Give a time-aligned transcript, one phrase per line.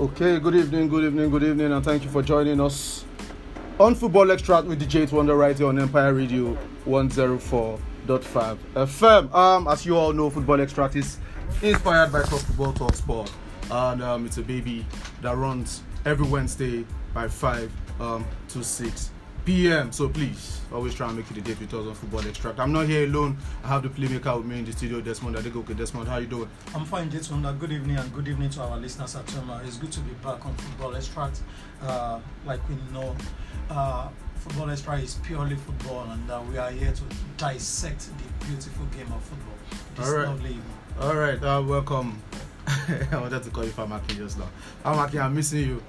[0.00, 3.04] Okay, good evening, good evening, good evening, and thank you for joining us
[3.78, 6.56] on Football Extract with DJ Wonder right here on Empire Radio
[6.86, 9.34] 104.5 FM.
[9.34, 11.18] Um, as you all know, Football Extract is
[11.60, 13.30] inspired by Top Football Talk Sport,
[13.70, 14.86] and um, it's a baby
[15.20, 19.10] that runs every Wednesday by 5 um, to 6
[19.44, 19.92] p.m.
[19.92, 22.58] So please, always try and make it a with us on Football Extract.
[22.58, 23.36] I'm not here alone.
[23.64, 25.76] I have the playmaker with me in the studio, Desmond Adegoke.
[25.76, 26.48] Desmond, how you doing?
[26.74, 27.52] I'm fine, J Wonder.
[27.52, 29.50] Good evening and good evening to our listeners at home.
[29.50, 31.40] Uh, It's good to be back on Football Extract.
[31.82, 33.16] Uh, like we know,
[33.70, 37.02] uh, Football Extract is purely football, and uh, we are here to
[37.36, 39.54] dissect the beautiful game of football.
[39.96, 40.26] This All right.
[40.28, 40.64] lovely evening.
[41.00, 42.20] All right, uh, welcome.
[42.66, 44.48] I wanted to call you Famaki just now.
[44.84, 45.82] Famaki, I'm missing you.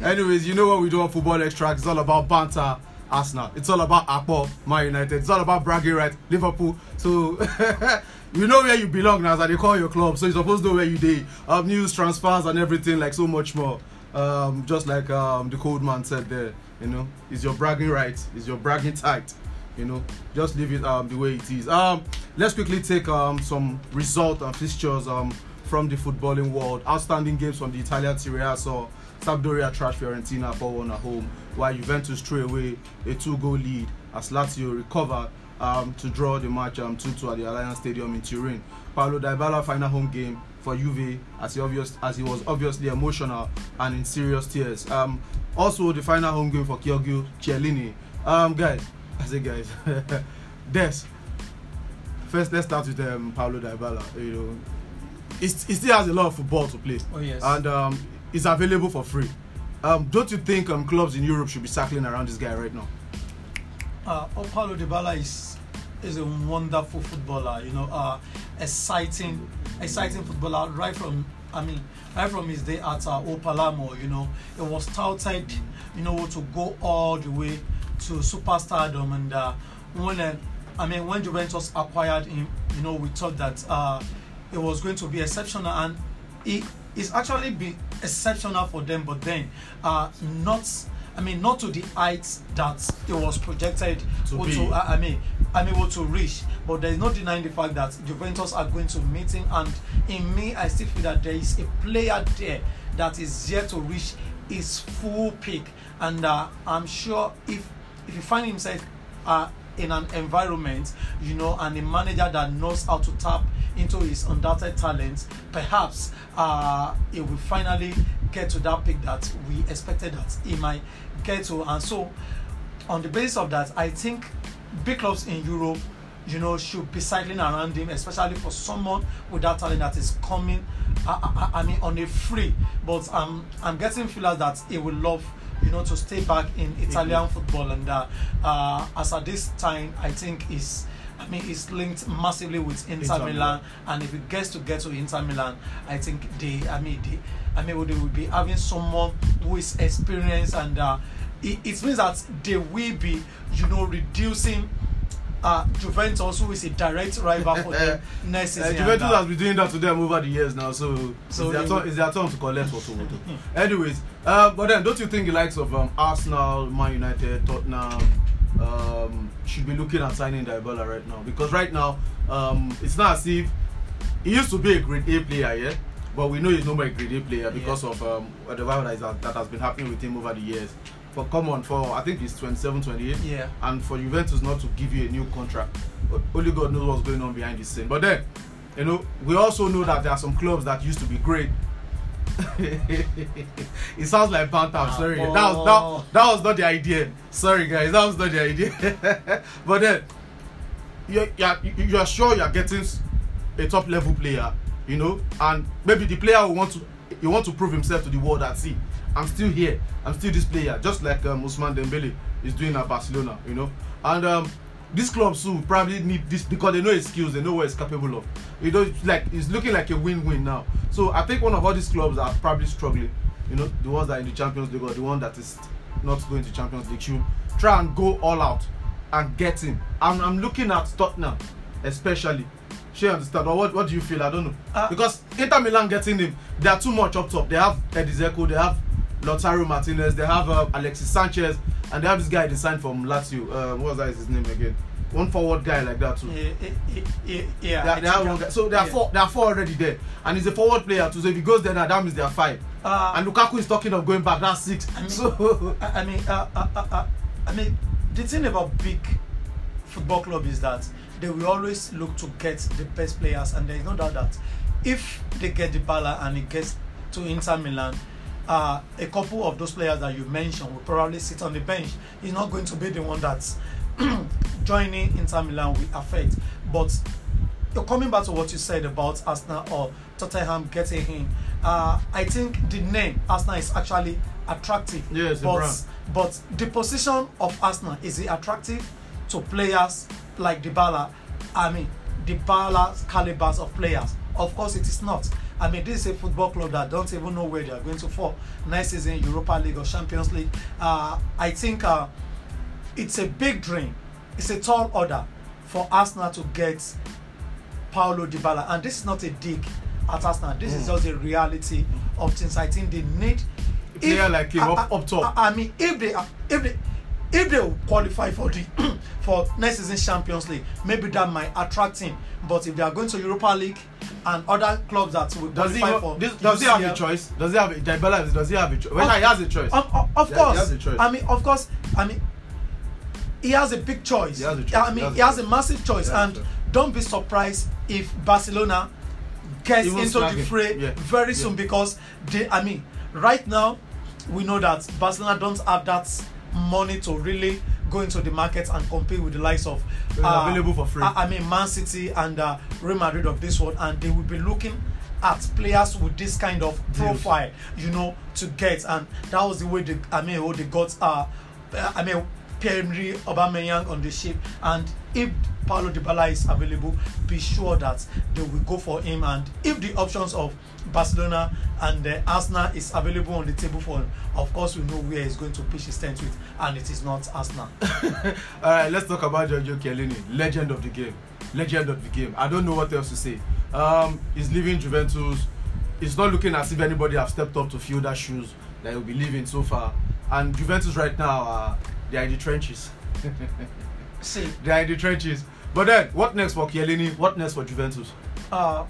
[0.06, 1.78] Anyways, you know what we do on Football Extract?
[1.78, 2.76] It's all about banter,
[3.10, 3.50] Arsenal.
[3.56, 5.16] It's all about Apple, Man United.
[5.16, 6.76] It's all about bragging right, Liverpool.
[6.96, 7.38] So
[8.34, 10.18] you know where you belong now, as they call your club.
[10.18, 11.26] So you're supposed to know where you did.
[11.48, 13.80] Um, news, transfers, and everything, like so much more.
[14.14, 18.18] Um, just like um, the cold man said there, you know, is your bragging right,
[18.36, 19.34] is your bragging tight
[19.76, 20.02] you know
[20.34, 22.02] just leave it um the way it is um
[22.36, 25.32] let's quickly take um some result and fixtures um
[25.68, 26.82] from the footballing world.
[26.86, 28.56] Outstanding games from the italian serie a.
[28.56, 28.86] Saw
[29.20, 34.76] sampdoria trash fiorentina 4-1 at home while juventus threw away a two-goal lead as lazio
[34.76, 35.28] recovered
[35.60, 38.62] um to draw the match um 2-2 at the allianz stadium in turin.
[38.94, 43.50] Paulo dybala final home game for Juve as he obvious as he was obviously emotional
[43.80, 44.90] and in serious tears.
[44.90, 45.20] Um
[45.56, 47.92] also the final home game for Giorgio Chiellini.
[48.24, 48.80] Um guys
[49.20, 49.68] I say guys,
[50.72, 51.04] Des.
[52.28, 54.02] First, let's start with um, Paulo Dybala.
[54.16, 54.58] You know,
[55.40, 57.42] he still has a lot of football to play, Oh, yes.
[57.44, 57.98] and um,
[58.32, 59.28] it's available for free.
[59.84, 62.74] Um, don't you think um, clubs in Europe should be circling around this guy right
[62.74, 62.86] now?
[64.06, 65.56] uh, Paulo Dybala is
[66.02, 67.62] is a wonderful footballer.
[67.64, 68.18] You know, uh,
[68.60, 69.48] exciting,
[69.80, 70.70] exciting footballer.
[70.70, 71.80] Right from, I mean,
[72.16, 73.94] right from his day at uh, Palermo.
[73.94, 74.28] You know,
[74.58, 75.50] it was touted,
[75.96, 77.58] you know, to go all the way
[78.06, 79.12] to superstardom.
[79.14, 79.52] And uh,
[79.94, 80.36] when, uh,
[80.78, 82.46] I mean, when Juventus acquired him,
[82.76, 84.00] you know, we thought that uh,
[84.52, 85.96] it was going to be exceptional, and
[86.44, 86.64] it
[86.96, 89.04] is actually been exceptional for them.
[89.04, 89.50] But then,
[89.84, 90.10] uh,
[90.44, 90.68] not.
[91.16, 92.78] I mean, not to the heights that
[93.08, 94.52] it was projected To be.
[94.54, 95.20] to, I mean,
[95.52, 96.42] I'm able to reach.
[96.64, 99.68] But there is no denying the fact that Juventus are going to meet him, and
[100.08, 102.60] in me, I still feel that there is a player there
[102.96, 104.14] that is yet to reach
[104.48, 105.64] his full peak,
[106.00, 107.68] and uh, I'm sure if
[108.06, 108.84] if he find himself
[109.26, 113.42] uh, in an environment, you know, and a manager that knows how to tap
[113.78, 117.94] into his undoubted talents, perhaps uh, he will finally
[118.32, 120.82] get to that peak that we expected that he might
[121.24, 121.62] get to.
[121.62, 122.10] And so,
[122.88, 124.24] on the basis of that, I think
[124.84, 125.78] big clubs in Europe,
[126.26, 130.18] you know, should be cycling around him, especially for someone with that talent that is
[130.22, 130.64] coming.
[131.06, 134.94] I, I, I mean, on a free, but um, I'm getting feelers that he will
[134.94, 135.24] love,
[135.62, 138.06] you know, to stay back in Italian football, and uh,
[138.44, 140.86] uh, as at this time, I think is.
[141.18, 144.80] I mean, it's linked massively with Inter, Inter Milan, and if it gets to get
[144.80, 145.56] to Inter Milan,
[145.88, 147.18] I think they, I mean, they,
[147.56, 149.12] I mean, they will be having someone
[149.42, 150.98] who is experienced, and uh,
[151.42, 153.20] it, it means that they will be,
[153.54, 154.68] you know, reducing
[155.42, 158.76] uh, Juventus, who is a direct rival for them next Uh, season.
[158.76, 161.58] Juventus uh, has been doing that to them over the years now, so, So it's,
[161.58, 163.08] their turn, it's their turn to collect what to
[163.60, 168.00] Anyways, uh, but then don't you think the likes of um, Arsenal, Man United, Tottenham
[168.60, 171.22] um, should be looking at signing Dybala right now?
[171.24, 171.98] Because right now,
[172.28, 173.48] um, it's not as if
[174.24, 175.74] he used to be a grade A player, yeah,
[176.16, 178.94] but we know he's no more a grade A player because of um, whatever that,
[178.94, 180.72] is, that has been happening with him over the years.
[181.12, 183.48] For come on, for I think he's 27, 28 yeah.
[183.62, 185.76] and for Juventus not to give you a new contract,
[186.34, 187.88] only God knows what's going on behind the scene.
[187.88, 188.24] But then,
[188.76, 191.48] you know, we also know that there are some clubs that used to be great.
[192.58, 194.76] It sounds like banter.
[194.76, 197.10] I'm sorry, that was that, that was not the idea.
[197.30, 199.42] Sorry, guys, that was not the idea.
[199.66, 200.04] but then,
[201.08, 202.84] you're, you're, you're sure you're getting
[203.58, 204.52] a top level player,
[204.86, 206.80] you know, and maybe the player will want to
[207.20, 208.76] he want to prove himself to the world that see,
[209.16, 212.14] I'm still here, I'm still this player, just like um, Ousmane Dembele
[212.44, 213.70] is doing at Barcelona, you know,
[214.04, 214.50] and um,
[214.94, 217.74] these clubs too probably need this because they know his skills, they know what he's
[217.74, 218.24] capable of.
[218.62, 220.64] You know, like it's looking like a win-win now.
[220.90, 223.10] So I think one of all these clubs are probably struggling,
[223.50, 225.58] you know, the ones that are in the Champions League or the one that is
[226.02, 227.22] not going to Champions League should
[227.58, 228.66] try and go all out
[229.12, 229.80] and get him.
[230.00, 231.36] I'm, I'm looking at Tottenham,
[231.84, 232.46] especially.
[232.96, 233.46] You understand?
[233.46, 234.20] Or what, what do you feel?
[234.24, 234.54] I don't know.
[234.74, 237.48] Uh, because Inter Milan getting him, they are too much up top.
[237.48, 238.76] They have Eddie Dzeko, they have
[239.22, 241.56] Lautaro Martinez, they have uh, Alexis Sanchez,
[241.92, 243.42] and they have this guy they signed from Lazio.
[243.50, 244.76] Uh, what was that his name again?
[245.12, 246.28] One forward guy like that too.
[246.30, 246.52] Yeah,
[247.26, 248.48] yeah, yeah, They, they have one guy.
[248.50, 248.92] So there are yeah.
[248.92, 249.10] four.
[249.12, 251.20] There are four already there, and he's a forward player too.
[251.22, 252.60] So if he goes there now, that means there are five.
[252.84, 254.40] Uh, and Lukaku is talking of going back.
[254.40, 254.86] That's six.
[254.96, 257.06] I mean- so I mean, uh, uh, uh, uh,
[257.46, 257.76] I mean,
[258.14, 259.00] the thing about big
[259.86, 260.86] football club is that
[261.20, 264.38] they will always look to get the best players, and there is no doubt that
[264.84, 266.76] if they get the Bala and it gets
[267.12, 267.96] to Inter Milan,
[268.48, 271.90] uh, a couple of those players that you mentioned will probably sit on the bench.
[272.22, 273.56] He's not going to be the one that's
[274.64, 276.34] joining Inter Milan will affect.
[276.72, 276.98] But
[277.86, 281.28] coming back to what you said about Arsenal or Tottenham getting him.
[281.62, 284.18] Uh, I think the name Arsenal is actually
[284.48, 285.04] attractive.
[285.12, 288.88] A but but the position of Arsenal is it attractive
[289.30, 290.08] to players
[290.38, 291.10] like Dybala?
[291.54, 291.88] I mean,
[292.26, 294.14] Dybala's calibers of players.
[294.36, 295.28] Of course, it is not.
[295.60, 297.96] I mean, this is a football club that don't even know where they are going
[297.98, 298.34] to fall
[298.66, 300.48] next season, Europa League or Champions League.
[300.80, 302.06] Uh, I think uh,
[302.96, 303.94] it's a big dream.
[304.36, 305.24] It's a tall order
[305.66, 306.82] for Arsenal to get
[307.90, 309.64] Paulo Dybala, and this is not a dig
[310.08, 310.54] at Arsenal.
[310.58, 310.94] This is Mm.
[310.94, 311.84] just a reality
[312.18, 312.56] of things.
[312.56, 313.42] I think they need
[313.96, 315.36] A player like him up- up top.
[315.36, 316.76] I, I mean, if they are, if they
[317.32, 318.64] if they qualify for the
[319.20, 322.16] for next season Champions League, maybe that might attract him.
[322.48, 323.78] But if they are going to Europa League
[324.24, 326.94] and other clubs that will does he qualify have- for this, does he have a
[326.94, 327.28] choice?
[327.38, 328.92] Does he have a, Dybala, does he have a choice?
[328.92, 329.72] Well, Of- he has a choice.
[329.72, 329.86] Of,
[330.16, 330.52] of, course.
[330.52, 330.96] he has a choice.
[330.98, 331.68] I mean, of course.
[331.96, 332.20] I mean,
[333.42, 334.38] he has a big choice.
[334.38, 334.74] He has a choice.
[334.74, 335.50] I He mean, has he has a choice.
[335.50, 336.44] massive choice, He and choice.
[336.72, 338.88] don't be surprised if Barcelona
[339.64, 340.92] gets Even into the fray Yeah.
[340.96, 341.38] very Yeah.
[341.38, 342.48] soon because they.
[342.48, 343.78] I mean, right now
[344.30, 346.08] we know that Barcelona don't have that
[346.58, 347.60] money to really
[347.90, 349.82] go into the market and compete with the likes of
[350.14, 351.02] They're available for free.
[351.02, 354.22] I, I mean, Man City and uh, Real Madrid of this world, and they will
[354.22, 354.80] be looking
[355.22, 358.84] at players with this kind of profile, you know, to get.
[358.84, 361.26] And that was the way they, I mean, how they got, uh,
[361.72, 362.26] I mean,
[362.60, 364.36] Pierre-Emerick Aubameyang on the ship.
[364.62, 364.84] And
[365.14, 365.30] if
[365.66, 366.94] Paulo Dybala is available,
[367.26, 369.22] be sure that they will go for him.
[369.22, 370.54] And if the options of
[370.92, 375.00] Barcelona and uh, Arsenal is available on the table for him, of course, we know
[375.02, 377.68] where he's going to pitch his tent with, and it is not Arsenal.
[377.82, 378.32] All
[378.62, 381.14] right, let's talk about Giorgio Chiellini, legend of the game,
[381.54, 382.34] legend of the game.
[382.38, 383.38] I don't know what else to say.
[383.72, 385.46] Um, he's leaving Juventus.
[386.00, 389.00] It's not looking as if anybody have stepped up to fill that shoes that he'll
[389.00, 389.92] be leaving so far.
[390.30, 391.76] And Juventus right now, uh,
[392.10, 392.90] they are in the trenches.
[394.20, 395.44] See, they are in the trenches.
[395.74, 397.16] But then, what next for Chiellini?
[397.18, 398.12] What next for Juventus?
[398.52, 398.84] uh,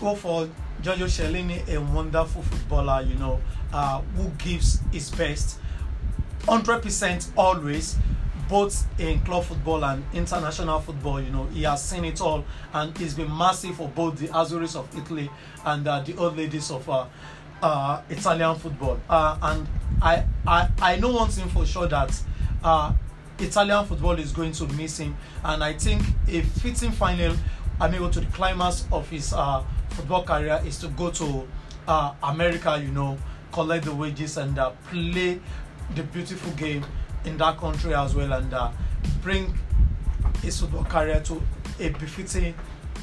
[0.00, 0.48] go for
[0.80, 3.40] Giorgio Chiellini, a wonderful footballer, you know,
[3.72, 5.58] uh, who gives his best,
[6.46, 7.96] hundred percent always,
[8.48, 11.20] both in club football and international football.
[11.20, 14.74] You know, he has seen it all, and he's been massive for both the Azzurri
[14.76, 15.30] of Italy
[15.64, 17.06] and uh, the old ladies of uh,
[17.62, 19.00] uh, Italian football.
[19.08, 19.68] Uh, and
[20.02, 22.20] I, I, I know one thing for sure that.
[22.62, 22.92] Uh,
[23.38, 27.34] Italian football is going to miss him, and I think a fitting final,
[27.80, 31.48] I mean, to the climax of his uh, football career is to go to
[31.88, 33.18] uh, America, you know,
[33.50, 35.40] collect the wages and uh, play
[35.94, 36.84] the beautiful game
[37.24, 38.70] in that country as well, and uh,
[39.22, 39.58] bring
[40.42, 41.42] his football career to
[41.80, 42.54] a befitting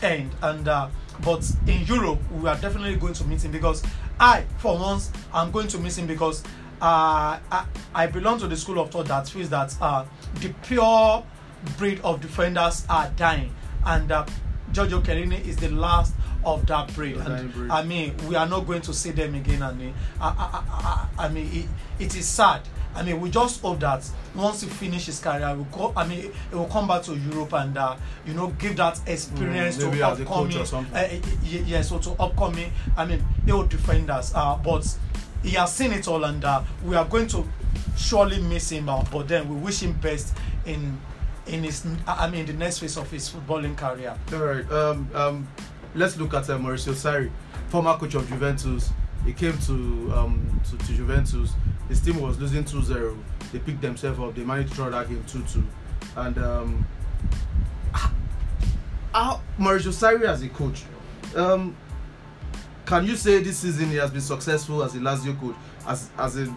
[0.02, 0.32] end.
[0.42, 0.90] And uh,
[1.24, 3.84] but in Europe, we are definitely going to meet him because
[4.20, 6.44] I, for once, I'm going to miss him because
[6.82, 10.06] uh, I, I belong to the school of thought that feels that uh,
[10.36, 11.24] the pure
[11.78, 13.54] breed of defenders are dying,
[13.86, 14.26] and uh,
[14.72, 16.14] Giorgio Chiellini is the last
[16.46, 17.18] of that breed.
[17.18, 17.70] And breed.
[17.70, 19.62] I mean, we are not going to see them again.
[19.62, 19.74] Uh,
[20.22, 20.64] I, I,
[21.20, 22.62] I, I mean, it, it is sad.
[23.00, 24.04] I mean, we just hope that
[24.36, 25.94] once he finishes his career, we go.
[25.96, 29.78] I mean, he will come back to Europe and uh, you know give that experience
[29.78, 30.94] Mm, to as a coach upcoming.
[30.94, 30.98] or.
[30.98, 31.08] Uh,
[31.44, 32.72] yeah, so to upcoming.
[32.98, 34.34] I mean, he will defend us.
[34.36, 34.86] Uh, but
[35.44, 37.48] he has seen it all, and uh, we are going to
[37.98, 38.90] surely miss him.
[38.90, 41.00] Uh, but then we wish him best in
[41.48, 41.86] in his.
[42.06, 44.18] I mean, the next phase of his footballing career.
[44.34, 44.70] All right.
[44.72, 45.48] Um, um,
[45.96, 47.32] let's look at uh, Maurizio Sarri,
[47.70, 48.90] former coach of Juventus.
[49.26, 51.52] He came to, um, to to Juventus.
[51.90, 53.18] His team was losing 2-0.
[53.52, 54.36] They picked themselves up.
[54.36, 55.64] They managed to draw that game 2-2.
[56.16, 56.86] And um,
[59.14, 60.84] how Maurizio Sarri as a coach,
[61.36, 61.76] um,
[62.86, 65.56] can you say this season he has been successful as a Lazio coach,
[65.88, 66.56] as as a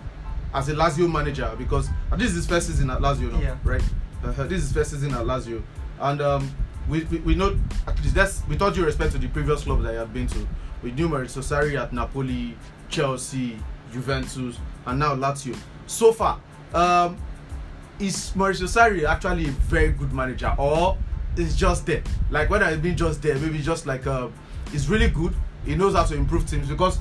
[0.55, 1.53] as a Lazio manager?
[1.59, 3.41] Because this is his first season at Lazio, no?
[3.41, 3.57] Yeah.
[3.65, 3.83] right?
[4.25, 5.63] Uh, this is his first season at Lazio,
[6.01, 6.55] and um,
[6.89, 9.83] we, we we know at least that's with all due respect to the previous clubs
[9.83, 10.49] that he had been to.
[10.83, 12.57] We knew Maurizio Sarri at Napoli,
[12.89, 13.59] Chelsea,
[13.93, 15.57] Juventus, and now Lazio.
[15.87, 16.41] So far,
[16.75, 17.17] um,
[17.99, 20.97] is Maurizio Sarri actually a very good manager, or
[21.37, 22.03] is just there?
[22.31, 24.29] Like whether it's been just there, maybe just like uh,
[24.71, 25.35] he's really good.
[25.65, 26.99] He knows how to improve teams because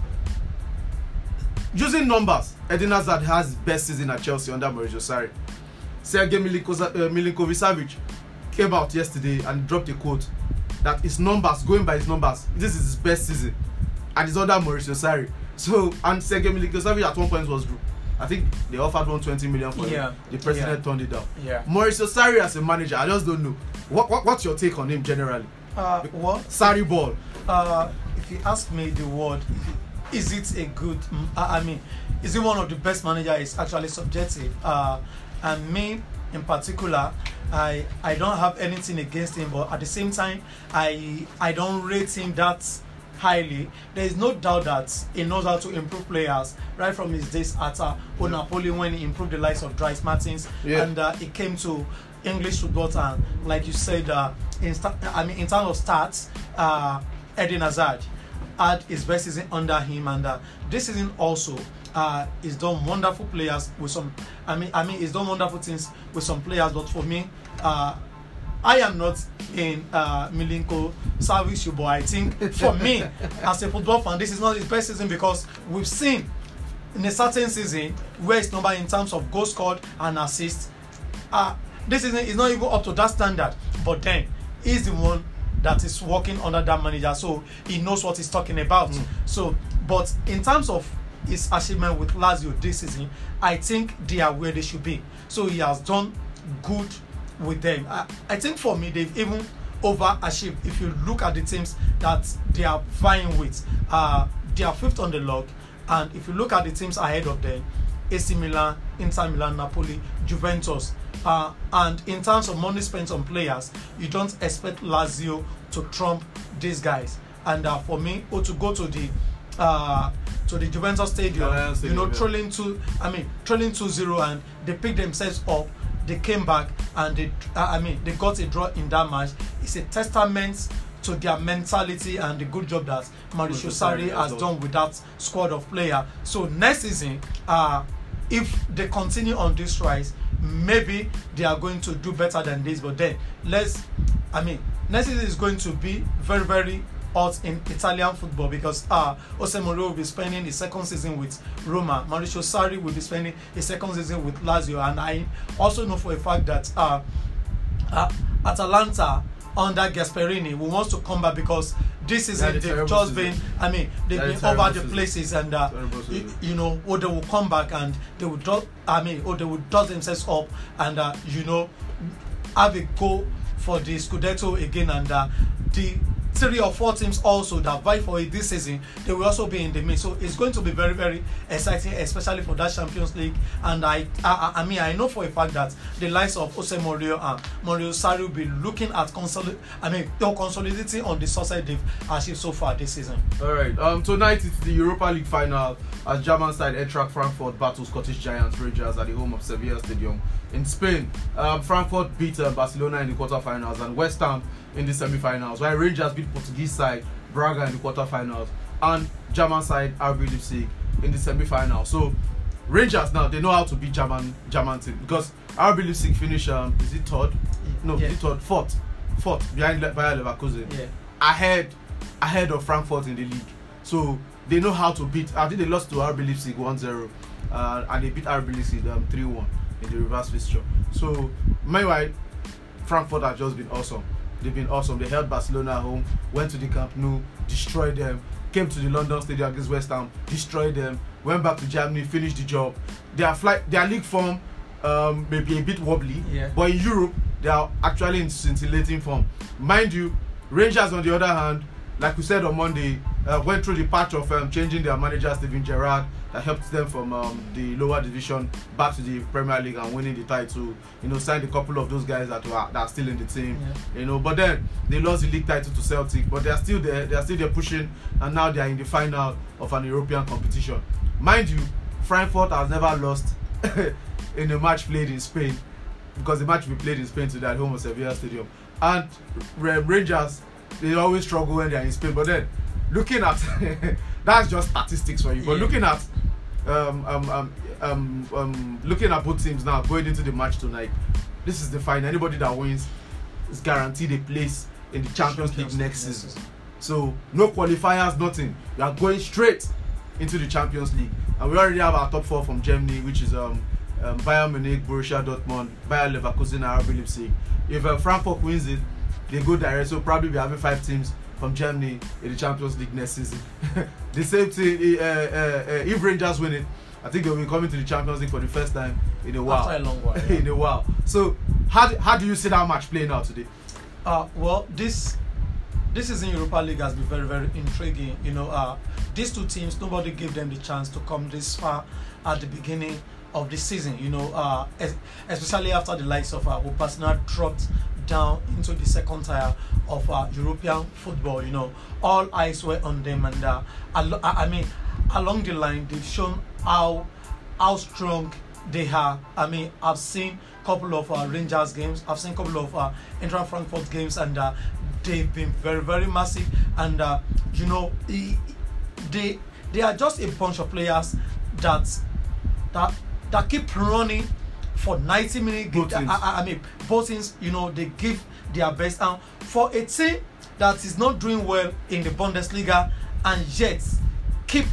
[1.73, 5.29] using numbers, Eden Hazard has best season at Chelsea under Maurizio Sarri.
[6.03, 6.39] Sergei uh,
[7.09, 7.95] Milinkovic
[8.51, 10.27] came out yesterday and dropped a quote
[10.83, 13.55] that his numbers, going by his numbers, this is his best season,
[14.15, 15.29] and it's under Maurizio Sarri.
[15.61, 17.67] So and Sergei Milinkovic at one point was,
[18.19, 20.09] I think they offered 120 million for Yeah.
[20.09, 20.15] him.
[20.31, 20.83] The president Yeah.
[20.83, 21.23] turned it down.
[21.43, 21.61] Yeah.
[21.69, 23.55] Mauricio Sarri as a manager, I just don't know.
[23.89, 25.45] What, what what's your take on him generally?
[25.77, 26.41] Uh, what?
[26.49, 27.15] Sarri ball.
[27.47, 29.41] Uh, if you ask me the word,
[30.11, 30.97] is it a good?
[31.37, 31.79] I I mean,
[32.23, 33.33] is it one of the best manager?
[33.33, 34.51] Is actually subjective.
[34.63, 34.97] Uh,
[35.43, 36.01] and me
[36.33, 37.11] in particular,
[37.53, 40.41] I I don't have anything against him, but at the same time,
[40.73, 42.65] I I don't rate him that
[43.25, 43.69] highly.
[43.93, 47.55] There is no doubt that he knows how to improve players right from his days
[47.61, 50.81] at uh, Old Napoli when he improved the likes of Dries Mertens Yeah.
[50.83, 51.85] and uh, he came to
[52.23, 54.31] English football and like you said, uh,
[54.63, 56.99] in sta- I mean in terms of stats, uh,
[57.39, 57.99] Eden Hazard
[58.57, 61.57] had his best season under him, and uh, this season also
[61.95, 64.13] uh, he's done wonderful players with some.
[64.47, 67.27] I mean, I mean he's done wonderful things with some players, but for me,
[67.61, 67.95] uh,
[68.63, 69.23] I am not
[69.55, 73.03] in uh, Milinko Savic, but I think for me
[73.43, 76.29] as a football fan, this is not his best season because we've seen
[76.95, 80.69] in a certain season where his number in terms of goals scored and assists.
[81.31, 81.55] Uh,
[81.87, 84.27] this season is not even up to that standard but then
[84.63, 85.23] he's the one
[85.63, 88.91] that is working under that manager so he knows what he's talking about.
[88.91, 89.03] Mm.
[89.25, 89.55] so
[89.87, 90.87] but in terms of
[91.27, 93.09] his achievement with Lazio this season
[93.41, 95.01] I think they are where they should be.
[95.27, 96.13] So he has done
[96.63, 96.87] good
[97.45, 99.45] with them I, I think for me they've even
[99.83, 104.73] overachieved if you look at the teams that they are vying with uh, they are
[104.73, 105.47] fifth on the log
[105.89, 107.63] and if you look at the teams ahead of them
[108.11, 110.91] AC Milan, Inter Milan, Napoli, Juventus.
[111.23, 116.23] Uh, and in terms of money spent on players, you don't expect Lazio to trump
[116.59, 117.17] these guys.
[117.45, 119.09] And uh, for me, or to go to the
[119.57, 120.11] uh,
[120.47, 124.73] to the Juventus Stadium, you know, trailing two, I mean, trailing two zero, and they
[124.73, 125.67] pick themselves up.
[126.11, 129.29] They came back and they, uh, I mean, they got a draw in that match.
[129.61, 130.67] It's a testament
[131.03, 135.53] to their mentality and the good job that Maurizio Sarri has done with that squad
[135.53, 136.05] of player.
[136.25, 137.85] So next season, uh,
[138.29, 142.81] if they continue on this rise, maybe they are going to do better than this.
[142.81, 143.15] But then
[143.45, 143.81] let's,
[144.33, 148.85] I mean, next season is going to be very very hot in Italian football because
[148.89, 152.05] uh, Jose Mourinho will be spending his second season with Roma.
[152.09, 155.25] Maurizio Sarri will be spending his second season with Lazio, and I
[155.59, 157.01] also know for a fact that uh,
[157.91, 158.11] uh,
[158.45, 159.23] Atalanta
[159.57, 161.75] under Gasperini will wants to come back because
[162.07, 163.33] this season had a they've just season.
[163.33, 164.89] been I mean they've a been over the season.
[164.91, 165.69] places and uh,
[166.41, 169.43] you, know or they will come back and they will dust I mean or they
[169.43, 170.47] will dust themselves up
[170.79, 171.69] and uh, you know
[172.55, 173.27] have a go
[173.57, 175.27] for the Scudetto again and uh,
[175.73, 175.95] the
[176.41, 179.63] three or four teams also that vie for it this season they will also be
[179.63, 180.01] in the mix.
[180.01, 183.35] So it's going to be very very exciting especially for that champions league.
[183.63, 186.75] And i i, I mean i know for a fact that the likes of jose
[186.77, 191.63] mourinho and mourinho sarri will be looking at consolid i mean consolidating on the success
[191.65, 191.79] they've
[192.09, 193.21] achieved so far this season.
[193.41, 193.77] All right.
[193.77, 198.57] Um, tonight it's the Europa League final as German side Eintracht Frankfurt battle Scottish Giants
[198.57, 200.19] Rangers at the home of Sevilla Stadium
[200.53, 201.09] in Spain.
[201.37, 204.41] Um, Frankfurt beat uh, Barcelona in the quarterfinals and West Ham
[204.75, 205.61] in the semi-finals.
[205.61, 207.03] While Rangers beat Portuguese side
[207.33, 208.47] Braga in the quarterfinals
[208.81, 210.67] and German side RB Leipzig
[211.03, 211.89] in the semi-finals.
[211.89, 212.13] So
[212.67, 216.75] Rangers now they know how to beat German German team because RB Leipzig finish um,
[216.81, 217.31] is it third?
[217.83, 218.07] No, Yeah.
[218.07, 218.41] is it third?
[218.41, 218.75] Fourth,
[219.19, 220.85] fourth behind Le- Bayer Leverkusen yeah
[221.21, 221.67] ahead
[222.21, 223.41] ahead of Frankfurt in the league.
[223.83, 224.17] So
[224.49, 225.35] they know how to beat.
[225.35, 227.09] I think they lost to RB Leipzig 1-0
[227.51, 229.45] uh, and they beat RB Leipzig um, 3-1
[229.81, 230.61] in the reverse fixture.
[230.91, 231.29] So
[231.65, 232.09] meanwhile,
[232.85, 234.03] Frankfurt have just been awesome.
[234.41, 234.97] They've been awesome.
[234.97, 238.21] They held Barcelona at home, went to the Camp Nou, destroyed them,
[238.51, 242.37] came to the London Stadium against West Ham, destroyed them, went back to Germany, finished
[242.37, 242.75] the job.
[243.15, 244.39] Their flight, their league form
[244.83, 246.49] um, may be a bit wobbly, Yeah.
[246.55, 249.25] but in Europe they are actually in scintillating form.
[249.59, 250.15] Mind you,
[250.49, 251.63] Rangers on the other hand,
[252.01, 255.31] like we said on Monday, uh, went through the patch of um, changing their manager
[255.35, 259.75] Steven Gerrard that helped them from um, the lower division back to the Premier League
[259.75, 260.73] and winning the title.
[261.03, 263.25] You know, signed a couple of those guys that were that are still in the
[263.25, 263.59] team.
[263.95, 266.79] You know, but then they lost the league title to Celtic, but they are still
[266.79, 267.05] there.
[267.05, 267.87] They are still there pushing,
[268.19, 270.81] and now they are in the final of an European competition.
[271.19, 271.59] Mind you,
[272.03, 273.35] Frankfurt has never lost
[274.35, 275.55] in a match played in Spain
[276.17, 278.47] because the match we played in Spain today at home of Sevilla Stadium.
[278.81, 279.07] And
[279.59, 280.41] Rangers,
[280.79, 282.13] they always struggle when they are in Spain.
[282.13, 282.47] But then,
[282.91, 283.41] looking at
[284.25, 285.43] that's just statistics for you.
[285.43, 285.59] But Yeah.
[285.63, 286.01] looking at
[286.67, 290.89] um, um, um, um, um, looking at both teams now going into the match tonight,
[291.45, 292.07] this is the final.
[292.07, 292.87] Anybody that wins
[293.51, 296.41] is guaranteed a place in the Champions League next season.
[296.79, 298.55] So no qualifiers, nothing.
[298.77, 299.67] You are going straight
[300.19, 301.09] into the Champions League.
[301.39, 303.61] and we already have our top four from Germany, which is um,
[304.03, 307.31] um, Bayern Munich, Borussia Dortmund, Bayer Leverkusen, and RB Leipzig.
[307.69, 308.79] If uh, Frankfurt wins it,
[309.31, 309.89] they go direct.
[309.89, 313.39] So probably be having five teams from Germany in the Champions League next season.
[314.13, 316.65] the same thing uh, uh, uh, if Rangers win it.
[317.03, 319.41] I think they'll be coming to the Champions League for the first time in a
[319.41, 319.67] while.
[319.67, 320.33] After a long while, yeah.
[320.37, 320.85] in a while.
[321.05, 321.35] So
[321.67, 323.47] how do, how do you see that match playing out today?
[324.05, 325.17] Uh, well, this
[325.93, 328.15] this season in Europa League has been very very intriguing.
[328.23, 328.77] You know, uh,
[329.15, 331.83] these two teams nobody gave them the chance to come this far
[332.23, 333.01] at the beginning
[333.33, 333.97] of the season.
[333.97, 334.67] You know, uh,
[335.27, 337.67] especially after the likes of uh, Upasna dropped
[338.11, 339.55] down into the second tier
[339.87, 341.41] of uh, European football.
[341.41, 341.71] You know,
[342.03, 343.61] all eyes were on them, and uh,
[343.95, 344.65] I mean,
[345.15, 347.07] along the line they've shown how
[347.57, 348.33] how strong
[348.69, 349.17] they are.
[349.37, 352.03] I mean, I've seen a couple of uh, Rangers games.
[352.07, 352.91] I've seen a couple of uh,
[353.45, 354.53] Frankfurt games, and uh,
[355.03, 356.47] they've been very, very massive.
[356.77, 357.19] And uh,
[357.53, 359.39] you know, they
[359.71, 361.15] they are just a bunch of players
[361.57, 361.87] that
[362.73, 362.93] that
[363.31, 364.27] that keep running
[364.81, 365.69] for 90 minutes.
[365.93, 366.09] I, teams.
[366.09, 368.23] I, I mean, both teams, you know, they give
[368.53, 369.01] their best.
[369.01, 370.17] And for a team
[370.57, 372.91] that is not doing well in the Bundesliga
[373.23, 373.83] and yet
[374.47, 374.65] keep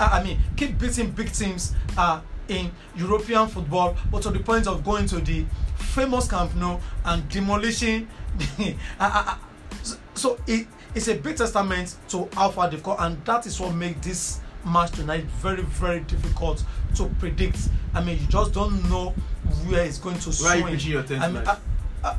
[0.00, 4.66] uh, I mean, keep beating big teams uh, in European football, but to the point
[4.66, 5.44] of going to the
[5.76, 8.08] famous Camp Nou and demolishing
[8.58, 8.74] the.
[9.00, 9.36] uh, uh, uh,
[9.82, 13.60] so- so it, it's a big testament to how far they've gone, and that is
[13.60, 16.64] what makes this match tonight very, very difficult
[16.96, 17.58] to predict.
[17.94, 19.14] I mean, you just don't know
[19.66, 20.74] where it's going to Where are you swing.
[20.74, 21.42] pitching your tent I mean.
[21.46, 21.56] I,
[22.04, 22.16] I,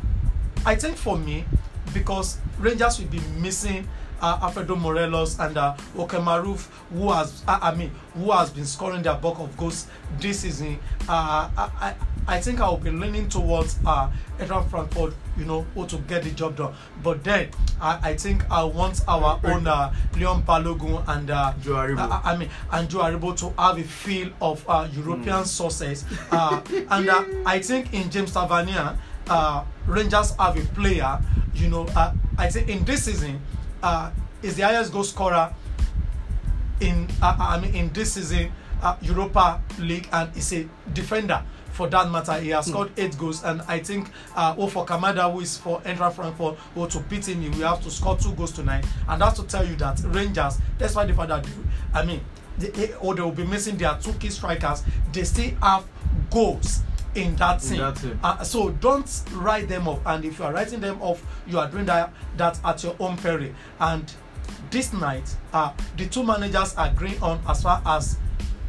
[0.66, 1.46] I think for me,
[1.94, 3.88] because Rangers will be missing
[4.22, 8.66] uh, Alfredo Morelos and uh, Kemar Roofe, who has, I, I mean, who has been
[8.66, 9.88] scoring their bulk of goals
[10.20, 10.80] this season.
[11.08, 11.96] Uh, I,
[12.28, 14.10] I, think I will be leaning towards uh,
[14.40, 16.74] Eintracht Frankfurt, you know, who to get the job done.
[17.04, 21.74] But then I, I think I want our own uh, Leon Balogun and uh, Joe
[21.74, 22.00] Aribo.
[22.10, 26.06] I, I mean, and Joe Aribo to have a feel of uh, European success.
[26.32, 28.98] Uh, and uh, I think in James Tavernier,
[29.30, 31.20] uh, Rangers have a player,
[31.54, 33.42] you know, uh, I think in this season,
[33.84, 35.54] uh, is the highest goal scorer
[36.80, 41.44] in, uh, I mean, in this season, uh, Europa League, and is a defender.
[41.72, 45.32] For that matter, he has scored eight goals, and I think uh, oh for Kamada,
[45.32, 48.52] who is for Eintracht Frankfurt, or to beat him, we have to score two goals
[48.52, 51.48] tonight, and that's to tell you that Rangers, despite the fact that
[51.94, 52.22] I mean,
[52.58, 55.86] they, or they will be missing their two key strikers, they still have
[56.32, 56.82] goals
[57.18, 58.18] in that In that.
[58.24, 61.70] Uh, so don't write them off, and if you are writing them off, you are
[61.70, 63.50] doing that that at your own peril.
[63.80, 64.12] And
[64.70, 68.18] this night, uh, the two managers agree on as far as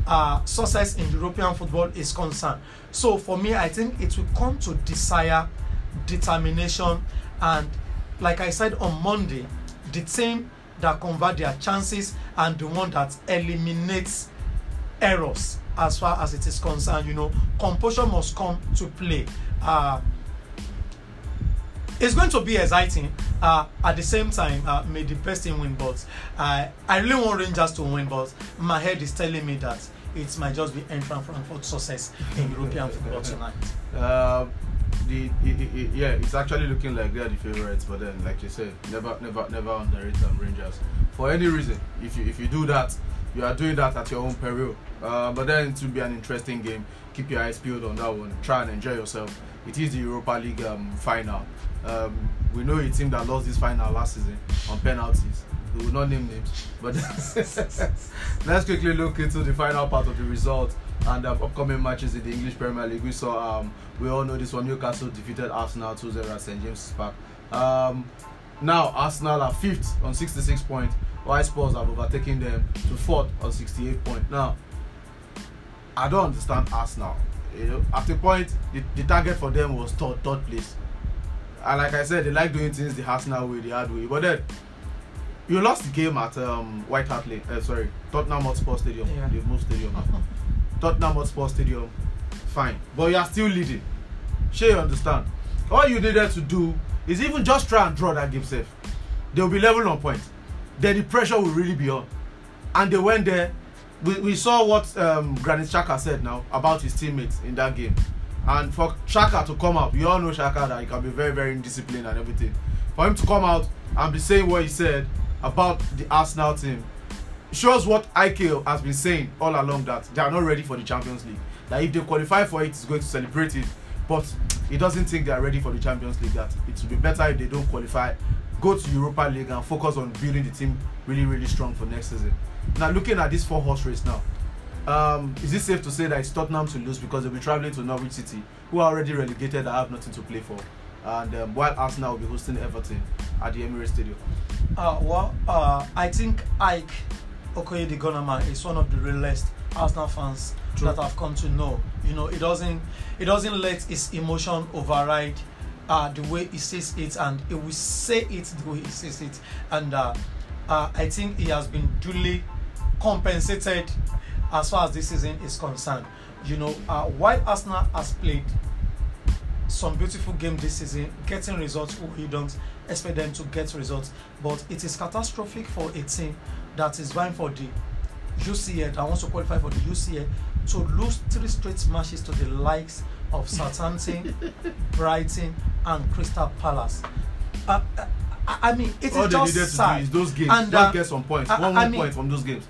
[0.07, 2.61] uh, success in European football is concerned.
[2.91, 5.49] So for me, I think it will come to desire,
[6.07, 7.05] determination,
[7.41, 7.69] and
[8.21, 9.47] like I said on Monday,
[9.93, 14.29] the team that convert their chances and the one that eliminates
[15.01, 17.07] errors as far as it is concerned.
[17.07, 19.27] You know, composure must come to play.
[19.63, 20.01] Uh,
[22.01, 23.13] it's going to be exciting.
[23.43, 26.05] Uh, at the same time, uh, may the best team win, but
[26.39, 29.79] uh, I really want Rangers to win, but my head is telling me that
[30.15, 33.55] it might just be Eintracht Frankfurt success in European football tonight.
[33.97, 34.47] Uh,
[35.07, 38.43] the, i i i yeah, it's actually looking like they're the favorites, but then, like
[38.43, 40.79] you said, never, never, never underrate them Rangers
[41.13, 41.79] for any reason.
[42.03, 42.95] If you if you do that,
[43.35, 44.77] you are doing that at your own peril.
[45.03, 46.85] Uh, but then it will be an interesting game.
[47.15, 48.35] Keep your eyes peeled on that one.
[48.43, 49.41] Try and enjoy yourself.
[49.67, 51.43] It is the Europa League um, final.
[51.85, 54.37] Um, we know a team that lost this final last season
[54.71, 55.45] on penalties.
[55.77, 56.95] We will not name names, but
[58.47, 60.75] let's quickly look into the final part of the result
[61.07, 63.03] and um, upcoming matches in the English Premier League.
[63.03, 64.67] We saw, um, we all know this one.
[64.67, 67.15] Newcastle defeated Arsenal 2-0 at St James's Park.
[67.53, 68.11] Um,
[68.61, 73.53] now Arsenal are fifth on 66 points, while Spurs have overtaken them to fourth on
[73.53, 74.31] 68 points.
[74.31, 74.57] Now,
[75.97, 77.17] I don't understand Arsenal.
[77.57, 80.77] You know, at the point, the, the target for them was third, third place.
[81.65, 84.07] And like I said, they like doing things the Arsenal way, the hard way.
[84.07, 84.43] But then,
[85.49, 87.43] you lost the game at um, White Hart Lane.
[87.51, 89.09] Uh, sorry, Tottenham Hotspur Stadium.
[89.09, 89.29] Yeah.
[89.29, 89.95] The most stadium.
[90.81, 91.91] Tottenham Hotspur Stadium.
[92.49, 93.83] Fine, but you are still leading.
[94.53, 95.27] Sure, you understand.
[95.71, 96.75] All you needed to do
[97.07, 98.67] is even just try and draw that game safe.
[99.35, 100.31] They will be level on points.
[100.81, 102.07] Then the pressure will really be on.
[102.75, 103.53] And they went there.
[104.05, 107.95] We, we saw what um, Granit Xhaka said now about his teammates in that game.
[108.47, 111.33] And for Xhaka to come out, we all know Xhaka that he can be very,
[111.33, 112.55] very indisciplined and everything.
[112.95, 115.07] For him to come out and be saying what he said
[115.43, 116.83] about the Arsenal team
[117.53, 120.83] shows what Ike has been saying all along that they are not ready for the
[120.83, 121.39] Champions League.
[121.69, 123.67] That if they qualify for it, he's going to celebrate it.
[124.09, 124.33] But
[124.71, 126.33] he doesn't think they are ready for the Champions League.
[126.33, 128.15] That it will be better if they don't qualify,
[128.61, 132.09] go to Europa League and focus on building the team really, really strong for next
[132.11, 132.33] season.
[132.79, 134.21] Now looking at this four horse race now,
[134.87, 137.73] Um, is it safe to say that it's Tottenham to lose because they'll be traveling
[137.73, 140.57] to Norwich City, who are already relegated and have nothing to play for,
[141.05, 143.03] and um, while Arsenal will be hosting Everton
[143.43, 144.17] at the Emirates Stadium?
[144.79, 146.91] Uh, well, uh, I think Ike
[147.55, 150.87] Okoye the Gunnerman is one of the realest Arsenal fans True.
[150.89, 151.79] that I've come to know.
[152.07, 152.81] You know, it doesn't
[153.19, 155.39] it doesn't let his emotion override
[155.89, 159.21] uh, the way he says it, and he will say it the way he says
[159.23, 159.39] it.
[159.71, 160.15] And uh,
[160.69, 162.43] uh, I think he has been duly
[163.01, 163.91] compensated
[164.53, 166.07] as far as this season is concerned.
[166.45, 168.45] You know, uh, while Arsenal has played
[169.69, 172.57] some beautiful game this season, getting results who you don't
[172.89, 174.13] expect them to get results.
[174.43, 176.37] But it is catastrophic for a team
[176.77, 177.69] that is vying for the
[178.41, 180.27] UCL that wants to qualify for the UCL
[180.69, 183.07] to lose three straight matches to the likes of
[183.47, 184.35] Southampton,
[184.93, 185.55] Brighton,
[185.87, 187.03] and Crystal Palace.
[187.67, 188.07] Uh, uh,
[188.47, 189.97] I mean, it is All they just needed to sad.
[189.99, 190.51] do is those games.
[190.53, 191.51] And, uh, get some points.
[191.51, 192.67] One I one mean- point from those games.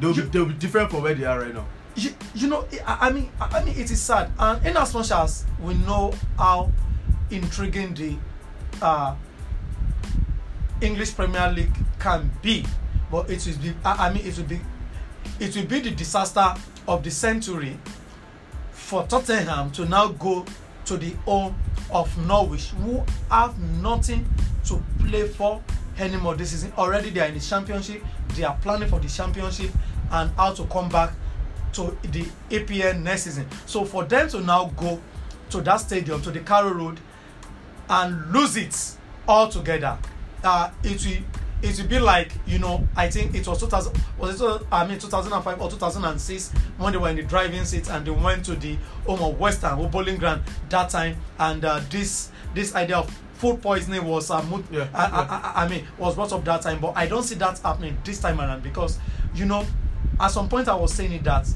[0.00, 1.64] They'll You- be they'll be different from where they are right now.
[1.94, 4.94] you, you know I, I mean I, I mean it is sad and in as
[4.94, 6.72] much as we know how
[7.30, 8.16] intriguing the
[8.80, 9.14] uh,
[10.80, 12.64] English Premier League can be
[13.10, 14.60] but it will be I, I mean it will be
[15.38, 16.54] it will be the disaster
[16.88, 17.78] of the century
[18.82, 20.44] for Tottenham to now go
[20.84, 21.54] to the home
[21.90, 24.28] of Norwich who have nothing
[24.66, 25.62] to play for
[25.98, 26.72] anymore this season.
[26.76, 28.02] Already they are in the championship
[28.34, 29.70] they are planning for the championship
[30.10, 31.12] and how to come back
[31.74, 33.46] to the APL next season.
[33.66, 35.00] So for them to now go
[35.50, 36.98] to that stadium to the Carrow Road
[37.88, 38.96] and lose it
[39.28, 39.98] altogether
[40.42, 44.40] uh, it will it will be like you know i think it was 2000 was
[44.40, 48.10] it i mean 2005 or 2006 when they were in the driving seat and they
[48.10, 52.30] went to the home of West Ham or Boleyn Ground that time and uh, this
[52.54, 55.10] this idea of food poisoning was uh, mo- Yeah, I, yeah.
[55.30, 57.96] I, I, I mean was brought up that time but i don't see that happening
[58.04, 58.98] this time around because
[59.34, 59.64] you know
[60.20, 61.46] at some point i was saying it that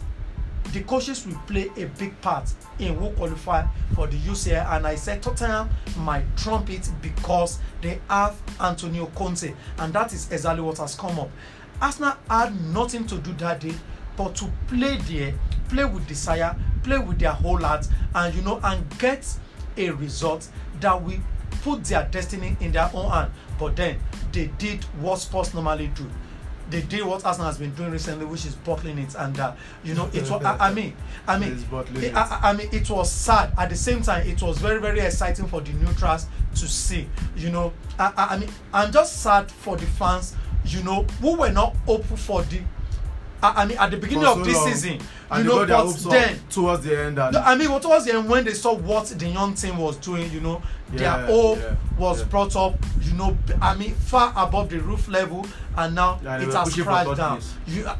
[0.72, 4.94] the coaches will play a big part in who qualify for the UCL and I
[4.94, 10.78] said Tottenham might trump it because they have Antonio Conte and that is exactly what
[10.78, 11.30] has come up.
[11.80, 13.74] Arsenal had nothing to do that day
[14.16, 15.34] but to play there,
[15.68, 19.26] play with desire, play with their whole heart and you know and get
[19.76, 20.48] a result
[20.80, 21.20] that will
[21.62, 23.32] put their destiny in their own hand.
[23.58, 23.98] But then
[24.32, 26.08] they did what sports normally do
[26.70, 29.52] they did what Arsenal has been doing recently, which is bottling it, and uh,
[29.84, 30.44] you know it was.
[30.44, 30.94] I, I mean,
[31.26, 31.52] I mean,
[32.06, 32.14] it.
[32.14, 33.52] I, I- mean, it was sad.
[33.56, 36.26] At the same time, it was very, very exciting for the neutrals
[36.56, 37.08] to see.
[37.36, 40.34] You know, I, I, I mean, I'm just sad for the fans.
[40.64, 42.60] You know, who were not hopeful for the.
[43.42, 44.72] I, I mean, at the beginning For of this long.
[44.72, 45.00] season,
[45.36, 48.28] you know, but then towards the end and no, I mean, what was the end
[48.28, 50.30] when they saw what the young team was doing?
[50.32, 52.26] You know, Yeah, their hope yeah, was yeah.
[52.28, 52.74] brought up.
[53.02, 55.46] You know, I mean, far above the roof level,
[55.76, 57.40] and now it has crashed down.
[57.66, 57.96] You, uh,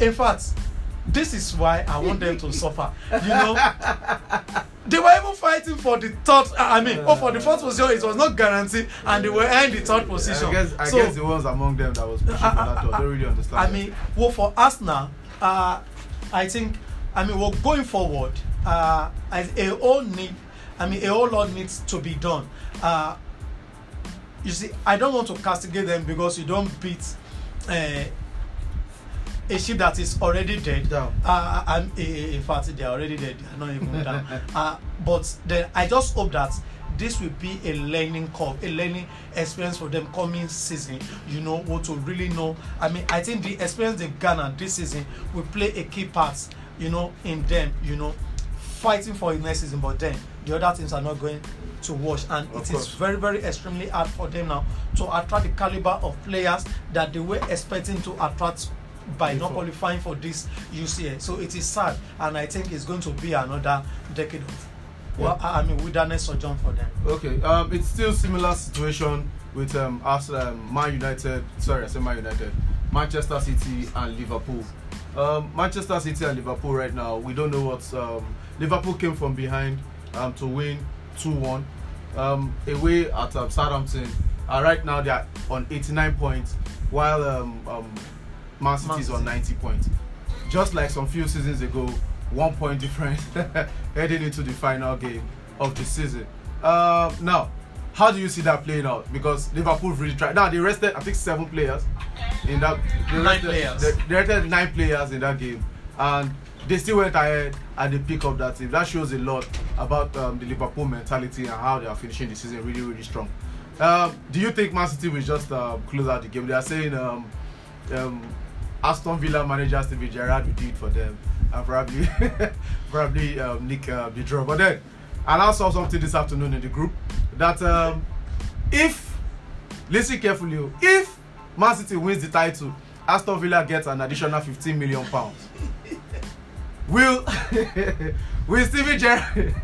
[0.00, 0.52] in fact,
[1.12, 2.92] this is why I want them to suffer.
[3.12, 3.54] You know,
[4.86, 6.46] they were even fighting for the third.
[6.58, 9.70] I mean, oh, for the fourth position, it was not guaranteed, and they were in
[9.72, 10.48] the third position.
[10.48, 12.78] I guess I so, guess the ones among them that was pushing for that.
[12.78, 13.58] I don't really understand.
[13.60, 13.72] I that.
[13.72, 15.80] mean, well, for Arsenal, uh,
[16.32, 16.76] I think,
[17.14, 18.32] I mean, well, going forward,
[18.66, 20.34] uh, I- a whole need,
[20.78, 22.48] I mean, a whole lot needs to be done.
[22.82, 23.16] Uh,
[24.44, 27.02] you see, I don't want to castigate them because you don't beat
[27.68, 28.04] uh,
[29.50, 30.88] a ship that is already dead.
[30.88, 31.12] Down.
[31.24, 33.36] Uh, I'm, in fact, they are already dead.
[33.38, 34.26] They are not even down.
[34.54, 36.52] Uh, but then I just hope that
[36.96, 39.06] this will be a learning curve, a learning
[39.36, 40.98] experience for them coming season.
[41.28, 42.56] You know, what to really know.
[42.80, 46.36] I mean, I think the experience they've garnered this season will play a key part.
[46.78, 47.72] You know, in them.
[47.82, 48.14] You know,
[48.56, 49.80] fighting for the next season.
[49.80, 51.40] But then the other teams are not going
[51.82, 52.94] to watch, and Of it is course.
[52.94, 54.64] very, very extremely hard for them now
[54.96, 58.70] to attract the caliber of players that they were expecting to attract
[59.16, 61.20] by not qualifying for this UCL.
[61.20, 63.82] So it is sad, and I think it's going to be another
[64.14, 64.68] decade of,
[65.18, 66.90] well, I mean, wilderness sojourn for them.
[67.06, 71.44] Okay, um, it's still similar situation with um, Arsenal, um, Man United.
[71.58, 72.52] Sorry, I said Man United,
[72.92, 74.64] Manchester City and Liverpool.
[75.16, 77.94] Um, Manchester City and Liverpool right now, we don't know what.
[77.94, 79.78] Um, Liverpool came from behind
[80.14, 80.78] um, to win
[81.16, 81.64] two one
[82.16, 84.08] um, away at um, Southampton.
[84.48, 86.54] Uh, right now they are on 89 points,
[86.90, 87.94] while um, um,
[88.60, 89.88] Man City Man is on 90 points.
[90.50, 91.86] Just like some few seasons ago,
[92.30, 93.22] one point difference
[93.94, 95.22] heading into the final game
[95.60, 96.26] of the season.
[96.62, 97.50] Uh, now,
[97.92, 99.12] how do you see that playing out?
[99.12, 100.34] Because Liverpool really tried.
[100.34, 101.84] Now they rested, I think, seven players
[102.48, 102.78] in that.
[103.10, 103.82] They Nine rested, players.
[103.82, 105.64] They, they rested nine players in that game,
[105.98, 106.30] and
[106.68, 108.70] they still went ahead and they pick up that team.
[108.70, 112.36] That shows a lot about um, the Liverpool mentality and how they are finishing the
[112.36, 113.28] season really, really strong.
[113.80, 116.46] Um, do you think Man City will just um, close out the game?
[116.46, 117.30] They are saying um,
[117.92, 118.22] um,
[118.82, 121.18] Aston Villa manager Steven Gerrard will do it for them
[121.52, 122.08] and probably
[122.90, 124.44] probably um, nick uh, the draw.
[124.44, 124.80] But then
[125.26, 126.92] I now saw something this afternoon in the group
[127.36, 128.04] that um,
[128.70, 129.16] if
[129.90, 131.18] listen carefully, oh, if
[131.56, 132.74] Man City wins the title,
[133.06, 135.48] Aston Villa gets an additional 15 million pounds.
[136.88, 137.24] Will
[138.48, 139.54] will Steven Gerrard.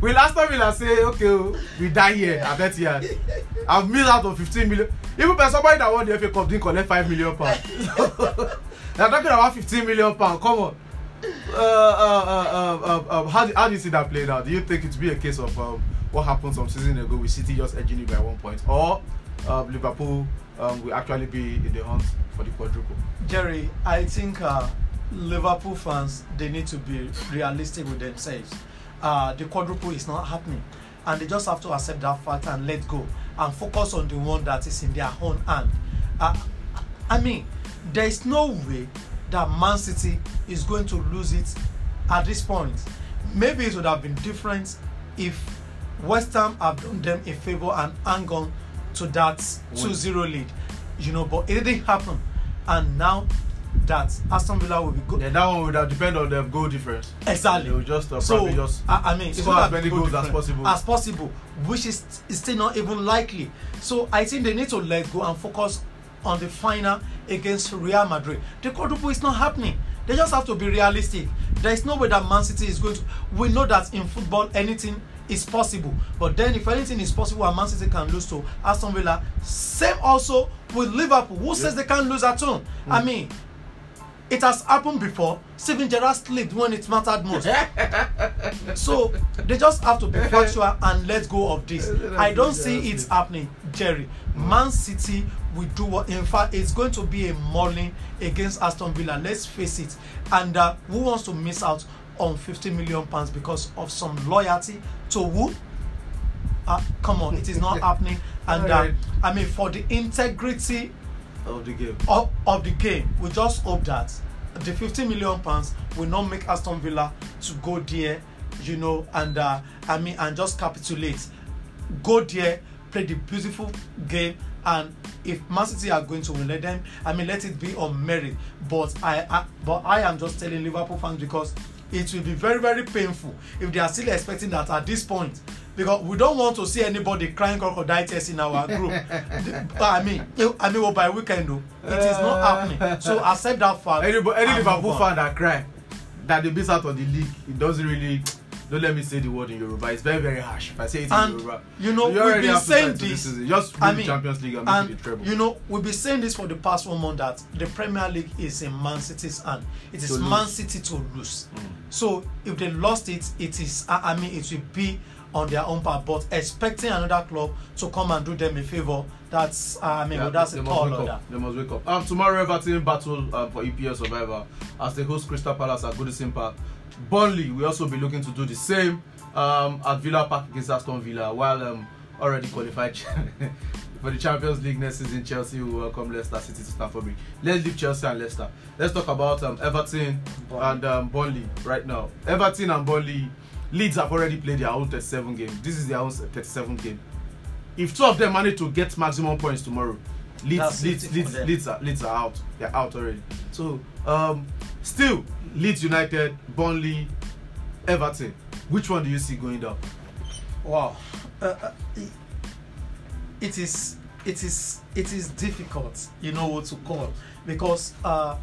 [0.00, 3.00] Will Aston Villa say okay oh, we die here I bet here
[3.68, 4.88] I've missed out on 15 million.
[5.18, 7.62] Even by somebody that won the FA Cup didn't collect 5 million pounds.
[8.96, 10.40] They're talking about 15 million pounds.
[10.42, 10.76] Come on.
[11.24, 14.44] Uh, uh, uh, uh, uh, uh, how, do, how do you see that played out?
[14.44, 17.30] Do you think it be a case of um, what happened some season ago with
[17.30, 18.62] City just edging it by one point?
[18.68, 19.02] Or
[19.48, 20.26] uh, Liverpool
[20.58, 22.04] um, will actually be in the hunt
[22.36, 22.96] for the quadruple?
[23.26, 24.68] Jerry, I think uh,
[25.12, 28.52] Liverpool fans they need to be realistic with themselves.
[29.02, 30.62] Uh, the quadruple is not happening,
[31.06, 33.06] and they just have to accept that fact and let go
[33.38, 35.70] and focus on the one that is in their own hand.
[36.18, 36.36] Uh,
[37.08, 37.46] I mean,
[37.92, 38.88] there is no way
[39.30, 41.54] that Man City is going to lose it
[42.10, 42.74] at this point.
[43.34, 44.76] Maybe it would have been different
[45.16, 45.60] if
[46.02, 48.52] West Ham have done them a favour and hang on
[48.94, 49.38] to that
[49.74, 50.46] 2-0 lead.
[50.98, 52.20] You know, but it didn't happen.
[52.66, 53.26] And now
[53.86, 55.20] that Aston Villa will be good.
[55.20, 57.70] then that one would have depend on the goal difference Exactly.
[57.70, 60.28] they will just uh, so just I, I mean, score as many goal goals as
[60.30, 60.66] possible.
[60.66, 61.28] as possible,
[61.66, 63.50] which is, is still not even likely.
[63.80, 65.82] So I think they need to let go and focus
[66.24, 68.40] on the final against Real Madrid.
[68.62, 69.78] The quadruple is not happening.
[70.06, 71.28] They just have to be realistic.
[71.62, 73.02] There is no way that Man City is going to.
[73.36, 77.56] We know that in football anything is possible, but then if anything is possible and
[77.56, 81.36] Man City can lose to Aston Villa, same also with Liverpool.
[81.38, 82.64] Who says they can't lose at home?
[82.88, 83.28] I mean,
[84.28, 85.38] it has happened before.
[85.56, 87.48] Steven Gerrard slipped when it mattered most.
[88.74, 89.12] so
[89.46, 91.88] they just have to be factual and let go of this.
[92.16, 94.08] I don't see it happening, Jerry.
[94.34, 96.08] Man City will do what.
[96.08, 99.20] In fact, it's going to be a mauling against Aston Villa.
[99.22, 99.96] Let's face it.
[100.32, 101.84] And uh, who wants to miss out
[102.18, 105.54] on 50 million pounds because of some loyalty to who?
[106.66, 108.18] Uh, come on, it is not happening.
[108.48, 108.90] And uh,
[109.22, 110.90] I mean, for the integrity
[111.46, 111.96] of the game.
[112.08, 113.08] Of, of the game.
[113.20, 114.12] We just hope that
[114.54, 118.20] the 50 million pounds will not make aston villa to go there
[118.62, 121.26] you know and uh, i mean and just capitulate.
[122.02, 123.70] Go there play the beautiful
[124.08, 127.58] game and if man city are going to win let them i mean let it
[127.60, 128.34] be on merit.
[128.68, 131.54] But i, I but i am just telling liverpool fans because
[131.92, 135.40] it will be very very painful if they are still expecting that at this point
[135.76, 138.90] because we don't want to see anybody crying crocodile tears in our group.
[139.80, 140.26] I mean
[140.60, 143.00] i mean well, by weekend o it is not happening.
[143.00, 145.64] So accept that fact any, any and liverpool fan that cry
[146.26, 148.20] that they miss out on the league it doesn't really
[148.68, 149.92] don't let me say the word in yoruba.
[149.92, 151.62] It's very very harsh if i say it in and yoruba.
[151.78, 153.22] you know You we've been saying this.
[153.22, 153.46] season.
[153.46, 155.26] just win I the mean, champions league and make it and the treble.
[155.26, 158.30] you know we've been saying this for the past one month that the premier league
[158.40, 159.64] is in man city's hand.
[159.92, 161.46] It is man city to lose.
[161.54, 161.60] Mm.
[161.90, 164.98] so if they lost it it is I mean it will be
[165.36, 169.04] on their own part but expecting another club to come and do them a favour
[169.28, 171.22] that's uh, i mean well, that's a tall order up.
[171.30, 171.86] They must wake up.
[171.86, 174.46] Um, tomorrow Everton battle um, for EPL survivor
[174.80, 176.54] as they host Crystal Palace at Goodison Park.
[177.10, 179.02] Burnley will also be looking to do the same
[179.34, 181.86] um, at Villa Park against Aston Villa, while um,
[182.20, 182.96] already qualified
[184.00, 185.22] for the Champions League next season.
[185.24, 187.16] Chelsea will welcome Leicester City to Stamford Bridge.
[187.42, 188.48] Let's leave Chelsea and Leicester.
[188.78, 190.64] Let's talk about um, Everton Burnley.
[190.70, 192.08] and um, Burnley right now.
[192.26, 193.28] Everton and Burnley.
[193.72, 195.50] Leeds have already played their own 37 game.
[195.62, 197.00] This is their own 37 game.
[197.76, 199.96] If two of them manage to get maximum points tomorrow,
[200.44, 201.38] Leeds, Leeds, Leeds.
[201.40, 202.40] Leeds, are, Leeds are out.
[202.58, 203.22] They're out already.
[203.52, 204.46] So, um,
[204.82, 205.24] still,
[205.54, 207.08] Leeds United, Burnley,
[207.88, 208.34] Everton.
[208.68, 209.76] Which one do you see going down?
[210.64, 210.96] wow
[211.40, 212.10] uh, uh, it-
[213.40, 217.12] it is it is it is difficult you know what to call
[217.46, 218.34] because uh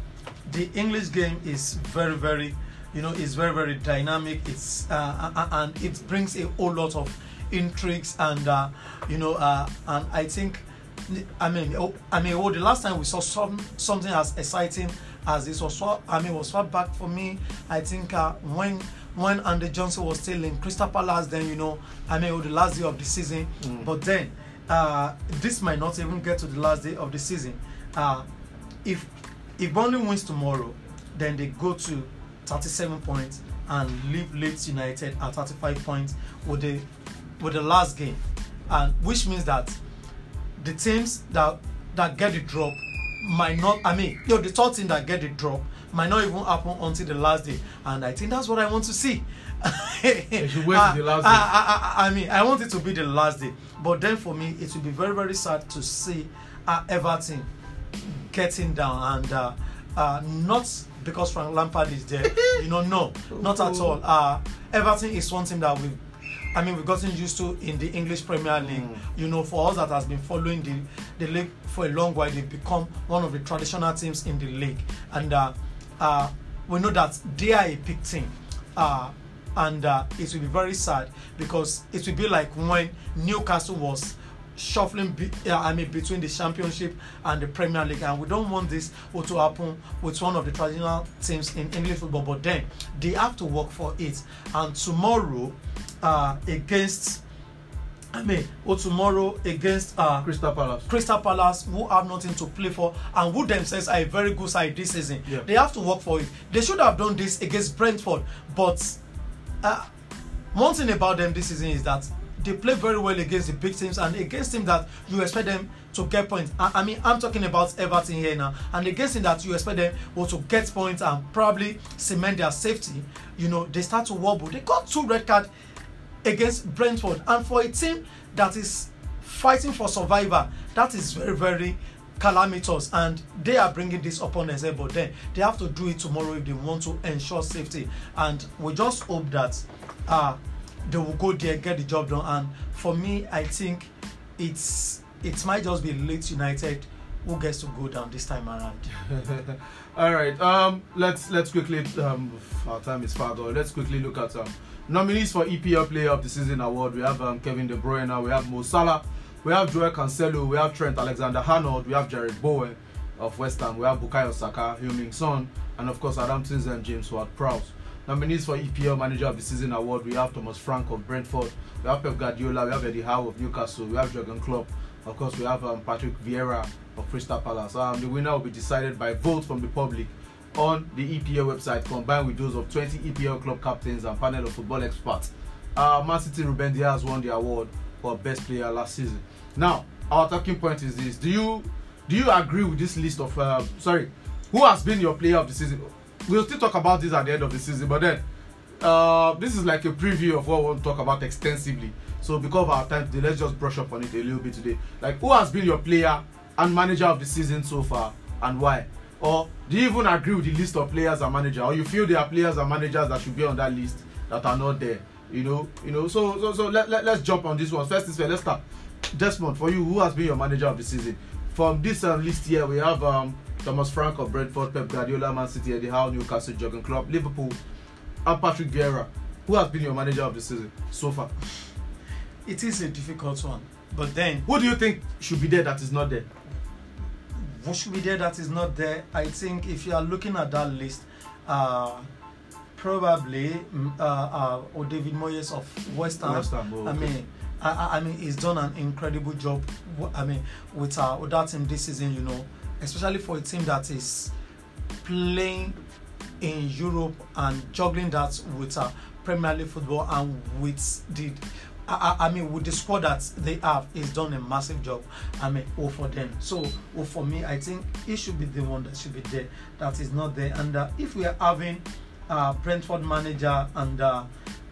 [0.52, 2.54] the english game is very very
[2.94, 6.94] you know is very very dynamic it's uh, uh, and it brings a whole lot
[6.94, 7.14] of
[7.52, 8.68] intrigues and uh
[9.08, 10.60] you know uh and i think
[11.40, 14.88] i mean oh, i mean oh the last time we saw some something as exciting
[15.26, 18.80] as this was i mean was far back for me i think uh when
[19.14, 21.78] when Andy Johnson was still in Crystal Palace, then you know,
[22.08, 23.46] I mean, oh, the last day of the season.
[23.62, 23.84] Mm.
[23.84, 24.32] But then,
[24.68, 27.58] uh, this might not even get to the last day of the season.
[27.94, 28.24] Uh,
[28.84, 29.06] if
[29.58, 30.74] if Burnley wins tomorrow,
[31.16, 32.02] then they go to
[32.46, 36.14] 37 points and leave Leeds United at 35 points
[36.46, 36.80] with the
[37.40, 38.16] with the last game,
[38.70, 39.74] and which means that
[40.64, 41.58] the teams that
[41.96, 42.72] that get the drop
[43.28, 43.78] might not.
[43.84, 45.60] I mean, yo, the third team that get the drop
[45.92, 48.84] might not even happen until the last day, and I think that's what I want
[48.84, 49.22] to see.
[50.02, 51.24] They should wait till the last.
[51.24, 53.52] I, I, I mean, I want it to be the last day,
[53.82, 56.28] but then for me, it will be very, very sad to see
[56.66, 57.44] uh, Everton
[58.32, 59.52] getting down and uh,
[59.96, 60.68] uh, not
[61.04, 62.26] because Frank Lampard is there.
[62.62, 64.00] you know, no, not at all.
[64.02, 64.40] Uh,
[64.72, 65.96] Everton is one team that we've
[66.56, 68.82] I mean, we've gotten used to in the English Premier League.
[68.82, 68.96] Mm.
[69.16, 70.76] You know, for us that has been following the,
[71.18, 74.46] the league for a long while, they've become one of the traditional teams in the
[74.46, 74.78] league.
[75.12, 75.52] And uh,
[75.98, 76.30] uh,
[76.68, 78.30] we know that they are a big team.
[78.76, 79.10] Uh,
[79.56, 84.14] and uh, it will be very sad because it will be like when Newcastle was
[84.56, 88.50] shuffling be, uh, I mean between the championship and the Premier League and we don't
[88.50, 92.64] want this to happen with one of the traditional teams in English football but then
[93.00, 94.22] they have to work for it
[94.54, 95.52] and tomorrow
[96.02, 97.22] uh, against
[98.12, 100.84] I mean or tomorrow against uh, Crystal Palace.
[100.86, 104.48] Crystal Palace who have nothing to play for and who themselves are a very good
[104.50, 105.22] side this season.
[105.28, 105.40] Yeah.
[105.40, 106.26] They have to work for it.
[106.52, 108.22] They should have done this against Brentford,
[108.54, 108.98] but
[109.64, 109.84] uh,
[110.52, 112.08] one thing about them this season is that
[112.44, 115.68] they play very well against the big teams and against teams that you expect them
[115.94, 116.52] to get points.
[116.58, 119.78] I, I mean, I'm talking about Everton here now, and against teams that you expect
[119.78, 123.02] them well, to get points and probably cement their safety.
[123.38, 124.48] You know, they start to wobble.
[124.48, 125.48] They got two red cards
[126.24, 131.78] against Brentford, and for a team that is fighting for survival, that is very, very
[132.18, 135.98] calamitous and they are bringing this upon themselves but then they have to do it
[135.98, 139.60] tomorrow if they want to ensure safety and we just hope that
[140.06, 140.36] uh
[140.90, 143.88] they will go there get the job done and for me i think
[144.38, 146.84] it's it might just be Leeds United
[147.26, 148.78] who gets to go down this time around
[149.96, 150.38] All right.
[150.40, 151.78] Um, let's let's quickly.
[152.02, 152.32] Um,
[152.66, 153.54] our time is far gone.
[153.54, 154.52] Let's quickly look at um,
[154.88, 156.96] nominees for EPL Player of the Season award.
[156.96, 158.22] We have um, Kevin De Bruyne.
[158.24, 159.04] We have Mo Salah.
[159.44, 160.48] We have Joel Cancelo.
[160.48, 161.86] We have Trent Alexander-Arnold.
[161.86, 162.74] We have Jarrod Bowen
[163.20, 163.78] of West Ham.
[163.78, 167.70] We have Bukayo Saka, Heung-min Son, and of course Adam Tins and James Ward-Prowse.
[168.06, 170.04] Nominees for EPL Manager of the Season award.
[170.04, 171.50] We have Thomas Frank of Brentford.
[171.82, 172.66] We have Pep Guardiola.
[172.66, 173.86] We have Eddie Howe of Newcastle.
[173.86, 174.70] We have Jurgen Klopp.
[175.06, 177.74] Of course, we have um, Patrick Vieira of Crystal Palace.
[177.76, 180.06] Um, the winner will be decided by vote from the public
[180.56, 184.52] on the EPL website, combined with those of 20 EPL club captains and panel of
[184.52, 185.32] football experts.
[185.74, 187.68] Uh, Man City Ruben Diaz won the award
[188.02, 189.18] for best player last season.
[189.56, 191.62] Now, our talking point is this: Do you
[192.06, 193.36] do you agree with this list of?
[193.38, 194.10] Uh, sorry,
[194.52, 195.80] who has been your player of the season?
[196.28, 198.22] We'll still talk about this at the end of the season, but then
[198.80, 201.92] uh, this is like a preview of what we want to talk about extensively.
[202.22, 204.54] So because of our time today, let's just brush up on it a little bit
[204.54, 204.78] today.
[205.02, 206.22] Like who has been your player
[206.56, 208.86] and manager of the season so far and why?
[209.20, 211.62] Or do you even agree with the list of players and manager?
[211.62, 213.98] Or you feel there are players and managers that should be on that list
[214.30, 215.00] that are not there?
[215.30, 216.08] You know, you know.
[216.08, 217.86] So so so let, let, let's jump on this one.
[217.86, 218.60] First is first, let's start.
[219.16, 221.16] Desmond, for you, who has been your manager of the season?
[221.54, 225.48] From this um, list here, we have um, Thomas Frank of Brentford, Pep Guardiola, Man
[225.48, 227.50] City, Eddie Howe, Newcastle, Jurgen Klopp, Liverpool,
[228.26, 229.06] and Patrick Vieira.
[229.46, 231.28] Who has been your manager of the season so far?
[232.46, 233.60] it is a difficult one
[233.96, 236.24] but then Who do you think should be there that is not there?
[237.64, 240.50] who should be there that is not there i think if you are looking at
[240.50, 241.04] that list
[241.48, 241.92] uh
[242.76, 245.64] probably mm, uh, uh or david moyes of
[245.96, 246.98] west ham West Ham, oh, i okay.
[247.00, 247.26] mean
[247.62, 249.62] I, I- mean he's done an incredible job
[250.14, 250.42] i mean
[250.74, 252.44] with uh with that team this season you know
[252.82, 254.30] especially for a team that is
[255.04, 255.72] playing
[256.40, 258.90] in europe and juggling that with uh
[259.24, 261.32] premier league football and with the
[261.86, 265.02] I, I mean, with the squad that they have, he's done a massive job.
[265.42, 266.34] I mean, all for them.
[266.40, 266.64] So,
[266.96, 269.48] all for me, I think he should be the one that should be there.
[269.78, 270.52] That is not there.
[270.56, 271.82] And uh, if we are having
[272.30, 274.24] uh, Brentford manager and uh,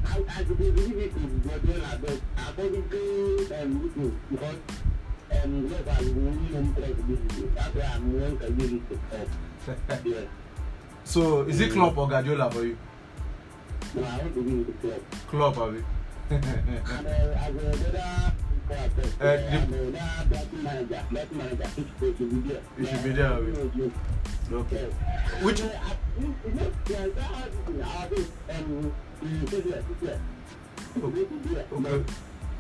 [0.05, 4.57] I, I believe it is Guardiola, but according to um, because
[5.45, 7.55] um, yes, I'm really impressed with it.
[7.55, 10.01] That's why I'm going to give it to Klopp.
[10.05, 10.27] Yes.
[11.05, 12.77] so is it Klopp or Guardiola for you
[13.95, 15.01] No, I want to be with the club.
[15.29, 15.83] Club, abi.
[16.31, 17.59] And uh, as a
[17.91, 18.33] better
[18.71, 18.87] Uh, uh,
[19.19, 22.63] the- I'm a better batting manager, batting manager, which supposed to be there.
[22.79, 23.47] You should be there, Uh, abi.
[23.47, 23.93] you
[24.51, 24.87] know, Okay.
[24.87, 25.43] yes.
[25.45, 29.41] Which- And, uh, I- you- you know, yeah, that has been our base, um, in
[29.41, 29.83] the city, yeah.
[30.03, 31.05] Yeah.
[31.05, 32.05] Okay.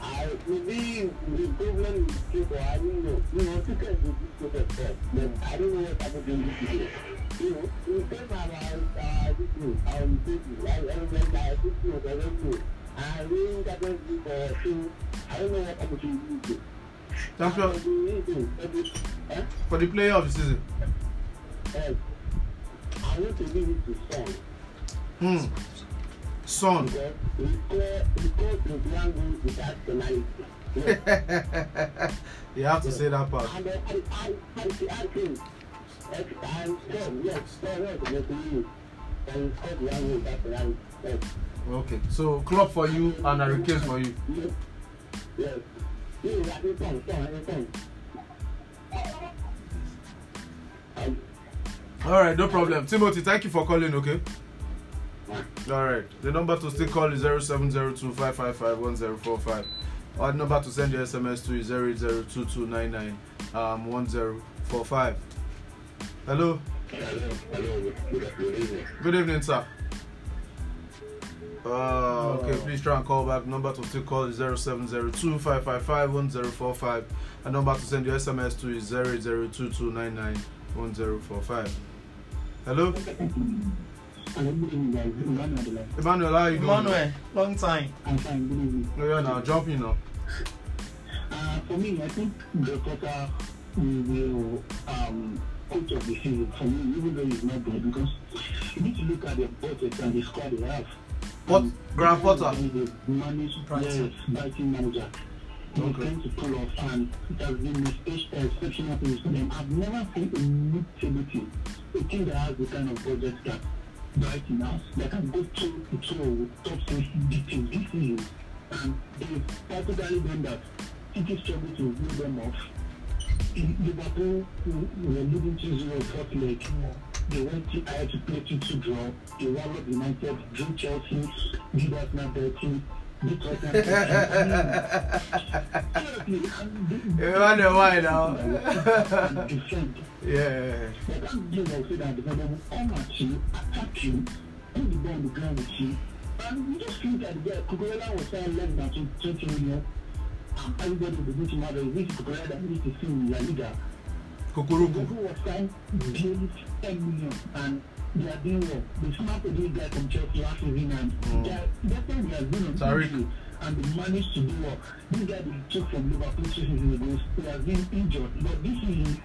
[0.02, 3.22] I maybe the problem is people, I don't know.
[3.34, 6.46] You know, tickets will be put at first, but I don't know what happened in
[6.46, 6.88] this video.
[7.40, 11.92] You know, came about uh, this thing, um, this thing, I I remember this thing,
[11.94, 12.58] I don't know.
[12.96, 14.92] I really this thing for two,
[15.30, 16.62] I don't know what happened in this video.
[17.38, 17.70] Champion
[19.68, 20.60] for the player of the season.
[21.74, 21.94] Eh,
[23.04, 24.34] I want to give it to Son
[25.20, 25.44] Hmm.
[26.50, 26.86] Son.
[26.86, 30.24] because he scored, he scored 21 goals without penalty.
[30.74, 32.10] Yeah.
[32.56, 33.48] you have to say that part.
[33.54, 34.70] I, I, I, I.
[41.70, 42.00] Okay.
[42.10, 44.14] So club for you and Harry Kane for you.
[45.38, 45.58] Yes.
[46.24, 46.60] I
[50.96, 51.14] I
[52.04, 52.86] All right, no problem.
[52.86, 53.94] Timothy, thank you for calling.
[53.94, 54.20] Okay.
[55.70, 56.04] All right.
[56.22, 59.66] The number to still call is 0702 555 1045.
[60.18, 63.14] Or the number to send your SMS to is 0802299
[63.54, 65.16] um, 1045.
[66.26, 66.60] Hello.
[66.90, 68.86] hello, hello, good afternoon.
[69.02, 69.64] Good evening, sir.
[71.64, 73.46] Uh, okay, please try and call back.
[73.46, 77.04] Number to still call is 0702 555 1045.
[77.44, 80.38] And number to send your SMS to is 0802299
[80.74, 81.76] 1045.
[82.64, 82.94] Hello.
[84.40, 85.86] Emmanuel Adela.
[85.98, 86.70] Emmanuel, how are you doing?
[86.70, 87.92] Emmanuel, long time.
[88.06, 88.92] I'm fine, good evening.
[88.98, 89.96] Oh, yeah, now jump in now.
[91.30, 93.28] Uh, for me, I think the Potter
[93.76, 98.08] will um, coach of the season for me, even though he's not good, because
[98.74, 100.86] you need to look at the budget and the squad they have.
[101.46, 101.62] What?
[101.62, 102.50] Um, Graham Potter?
[102.56, 104.04] The managed Brighton.
[104.06, 105.06] yes, Brighton manager.
[105.76, 106.02] They Okay.
[106.02, 109.52] tend to pull off, and it has been a spe- exceptional things for them.
[109.52, 111.52] I've never seen a mid-table team,
[111.94, 113.60] a team that has the kind of budget that
[114.16, 118.26] Brighton now that can go through to with top teams this season.
[118.72, 120.60] And they've particularly done that.
[121.14, 122.54] City struggled to build them off.
[123.56, 126.66] In Liverpool were leading 2-0 fourth leg.
[127.30, 129.10] They went to I to play 2-2 draw.
[129.38, 131.32] They up United, drew Chelsea,
[131.74, 132.82] beat Arsenal 13,
[133.22, 133.72] beat Tottenham.
[136.26, 138.36] Seriously, and they- Emmanuel, why now?
[140.24, 140.90] yeah.
[141.06, 144.24] But that game will say that the will come at you, attack you,
[144.74, 145.96] put the ball on the ground with you.
[146.44, 149.84] And you just think that the guy, was saying less than 20 million.
[150.78, 153.72] Everybody will be looking at the this Cucurella that needs to see La Liga.
[154.54, 154.94] Kukuruku.
[154.94, 155.28] Liverpool mm.
[155.28, 155.70] was signed
[156.82, 157.82] 10 million and
[158.16, 158.82] they are doing well.
[159.02, 162.34] They snapped a big guy from Chelsea last season and they are, that's why they
[162.36, 163.30] have been on Tariq.
[163.62, 164.76] and they managed to do well.
[165.10, 168.30] This guy they took from Liverpool two seasons ago, he has been injured.
[168.42, 169.22] But this season,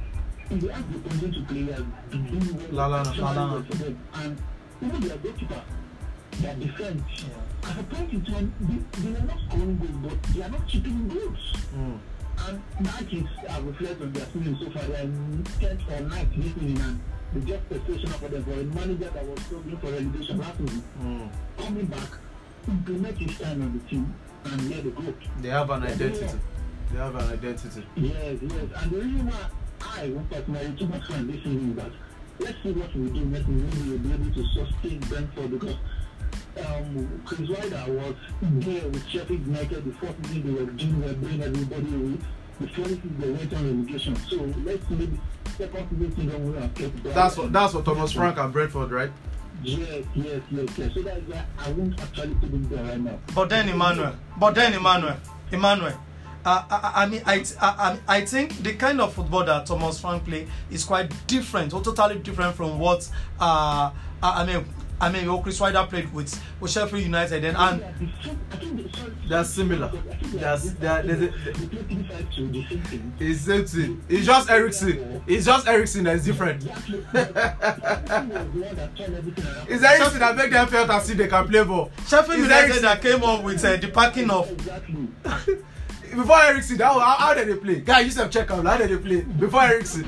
[0.52, 2.90] if they have the continue to play, he has been doing well.
[2.90, 3.02] Lallana.
[3.02, 3.52] exceptionally Lallana.
[3.52, 4.00] well for them.
[4.16, 4.38] And
[4.86, 5.62] even their goalkeeper,
[6.42, 7.70] their defense, Yeah.
[7.72, 10.68] at a point in time, they, they were not scoring goals, but they are not
[10.68, 11.54] chipping goals.
[11.76, 11.98] Mm.
[12.48, 14.84] And that is uh, reflect on their season so far.
[14.84, 17.00] They are in tenth or ninth this season, and
[17.36, 20.84] the just frustration for them for a manager that was struggling for relegation last season,
[21.02, 21.30] Mm.
[21.58, 22.10] coming back,
[22.68, 24.14] implement his style on the team,
[24.46, 25.14] and let it go.
[25.42, 26.38] They have an identity.
[26.92, 27.84] They have an identity.
[27.96, 28.52] Yes, yes.
[28.82, 29.50] And the reason why
[29.82, 31.92] I want personally too much fun this season is that
[32.40, 33.70] let's see what we do next season.
[33.84, 35.76] We will be able to sustain Brentford because
[36.66, 41.14] um, Chris Wilder was there with Sheffield United the fourth season they were doing well,
[41.16, 42.18] bringing everybody away.
[42.60, 44.16] The fourth season they went on relegation.
[44.16, 45.20] So let's see maybe
[45.58, 49.12] second season season we have kept That's what that's what Thomas Frank and Brentford, right?
[49.64, 50.94] Yes, yes, yes, yes.
[50.94, 53.20] So that's why I won't actually put them there right now.
[53.34, 55.18] But then Emmanuel, but then Emmanuel,
[55.52, 55.94] Emmanuel.
[56.46, 60.26] Uh, I, I mean, I, I, I think the kind of football that Thomas Frank
[60.26, 63.90] play is quite different, or totally different from what uh,
[64.22, 64.66] I I mean,
[65.02, 68.40] I mean, what Chris Wilder played with, with Sheffield United, and, and Yeah, the same-
[68.52, 69.88] I think the- sorry, They're similar.
[69.88, 72.66] I think they That's- are- they are- there's a- they play three five two, the
[72.70, 73.14] same thing.
[73.20, 74.04] It's same thing.
[74.08, 75.22] It's just Eriksen.
[75.28, 76.64] It's just Eriksen that is different.
[76.64, 77.04] Exactly.
[77.14, 79.68] Eriksen was the one that turned everything around.
[79.70, 81.92] It's Eriksen that make them felt as if they can play ball.
[82.08, 82.82] Sheffield It's United Eriksen.
[82.84, 85.08] that came up with uh, the packing of Exactly.
[86.16, 87.80] Before Eriksen, how, how, how did they play?
[87.82, 88.66] Guy, you said check out.
[88.66, 89.22] How did they play?
[89.22, 90.08] Before Eriksen.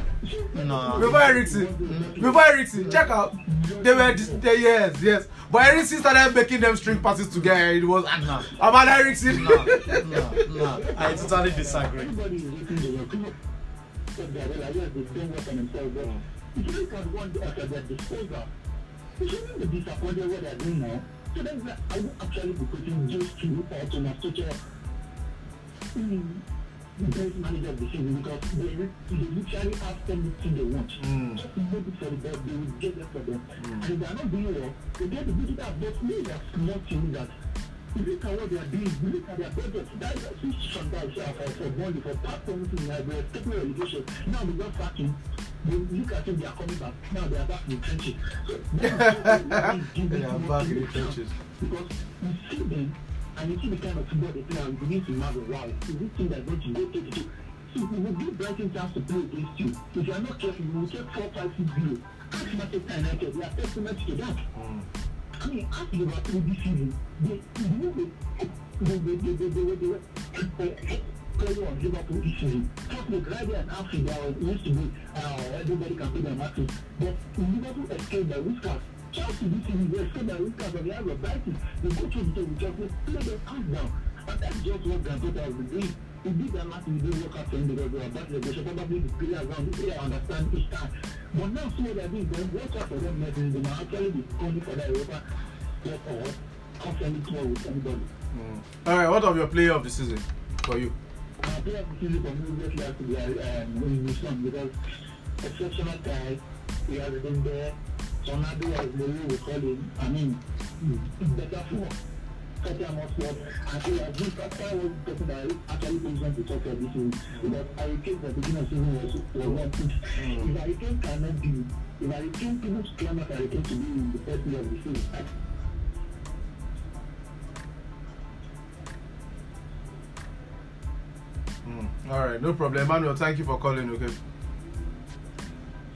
[0.55, 0.97] no.
[0.99, 2.13] Before Eriksen.
[2.19, 3.35] Before Eriksen, check out.
[3.83, 5.27] They were dis- they, yes, yes.
[5.51, 7.71] But Eriksen started making them string passes together.
[7.71, 8.41] It was No.
[8.59, 9.43] about Eriksen.
[9.43, 10.83] no, no, no.
[10.97, 12.01] I totally disagree.
[12.01, 13.33] Everybody is looking the work.
[14.17, 15.95] But they're like, yes, they don't work on themselves.
[15.95, 16.07] But
[16.55, 16.87] if you
[17.61, 18.43] at their disposal,
[19.19, 21.01] you shouldn't be disappointed what they're doing now.
[21.35, 24.55] So then like, I will actually be putting those two or Thomas Tuchel
[25.95, 26.41] in
[26.99, 28.73] the the season because they,
[29.15, 30.89] literally have everything they want.
[31.37, 33.41] Just maybe for the ball, they will get them for them.
[33.83, 35.79] And they are not doing well, they get to do that.
[35.79, 37.29] But me, are small teams that
[37.95, 39.99] you look at what they are doing, you look at their budget.
[39.99, 40.29] That is a
[40.73, 44.05] sometimes uh, for, for money, for past anything, like they're taking relegation.
[44.27, 45.15] Now we just sacking.
[45.65, 46.93] They look at it, they are coming back.
[47.13, 48.15] Now they are back in the trenches.
[48.73, 48.89] They
[50.23, 51.29] are back in the trenches.
[52.69, 52.93] them
[53.37, 55.65] and you see the kind of football they play and you begin to imagine wow
[55.65, 57.25] is this team that going to go take it
[57.75, 60.65] so we will give Brighton chance to play against you if you are not careful
[60.65, 61.97] you will take four five six zero
[62.33, 64.81] ask Manchester United they are testament to that Mm.
[65.39, 67.67] I mean ask Liverpool this season they they
[68.81, 71.01] they they they they they they they they
[71.37, 74.91] play on Liverpool this season just like right there and there was used to be
[75.15, 76.69] uh, everybody can play their matches
[76.99, 78.81] but Liverpool escaped the whiskers
[79.17, 80.37] Chelsea escaped the
[80.71, 81.15] the
[81.83, 81.89] the
[82.45, 83.91] with Chelsea play down
[84.27, 85.05] and that's just what
[85.37, 86.83] has been doing he did that match
[88.63, 90.91] probably the around the player understand each time
[91.33, 91.97] but now see what
[92.53, 93.23] watch out for them
[93.79, 95.23] actually be calling for that Europa
[97.45, 98.01] with anybody
[98.37, 98.61] Mm.
[98.85, 100.19] All right, what of your player of the season
[100.63, 100.93] for you?
[101.43, 104.69] uh, player of the season for me to be um, because
[105.43, 106.37] exceptional guy
[106.87, 107.73] he has been there
[108.27, 110.39] Sonado as the way we call him I mean
[111.37, 111.87] better for
[112.63, 113.33] Tottenham Hotspur
[113.73, 116.69] and he has been after was the person that actually brings them to talk for
[116.69, 119.93] this season because Harry Kane at the beginning of the season was was one thing
[120.17, 120.49] Mm.
[120.49, 121.63] if Harry Kane cannot be
[122.01, 124.69] if Harry Kane people claim that Harry Kane to be in the first year of
[124.71, 125.25] the season
[131.67, 131.87] Mm.
[132.09, 132.83] All right, no problem.
[132.83, 134.13] Emmanuel, thank you for calling, okay?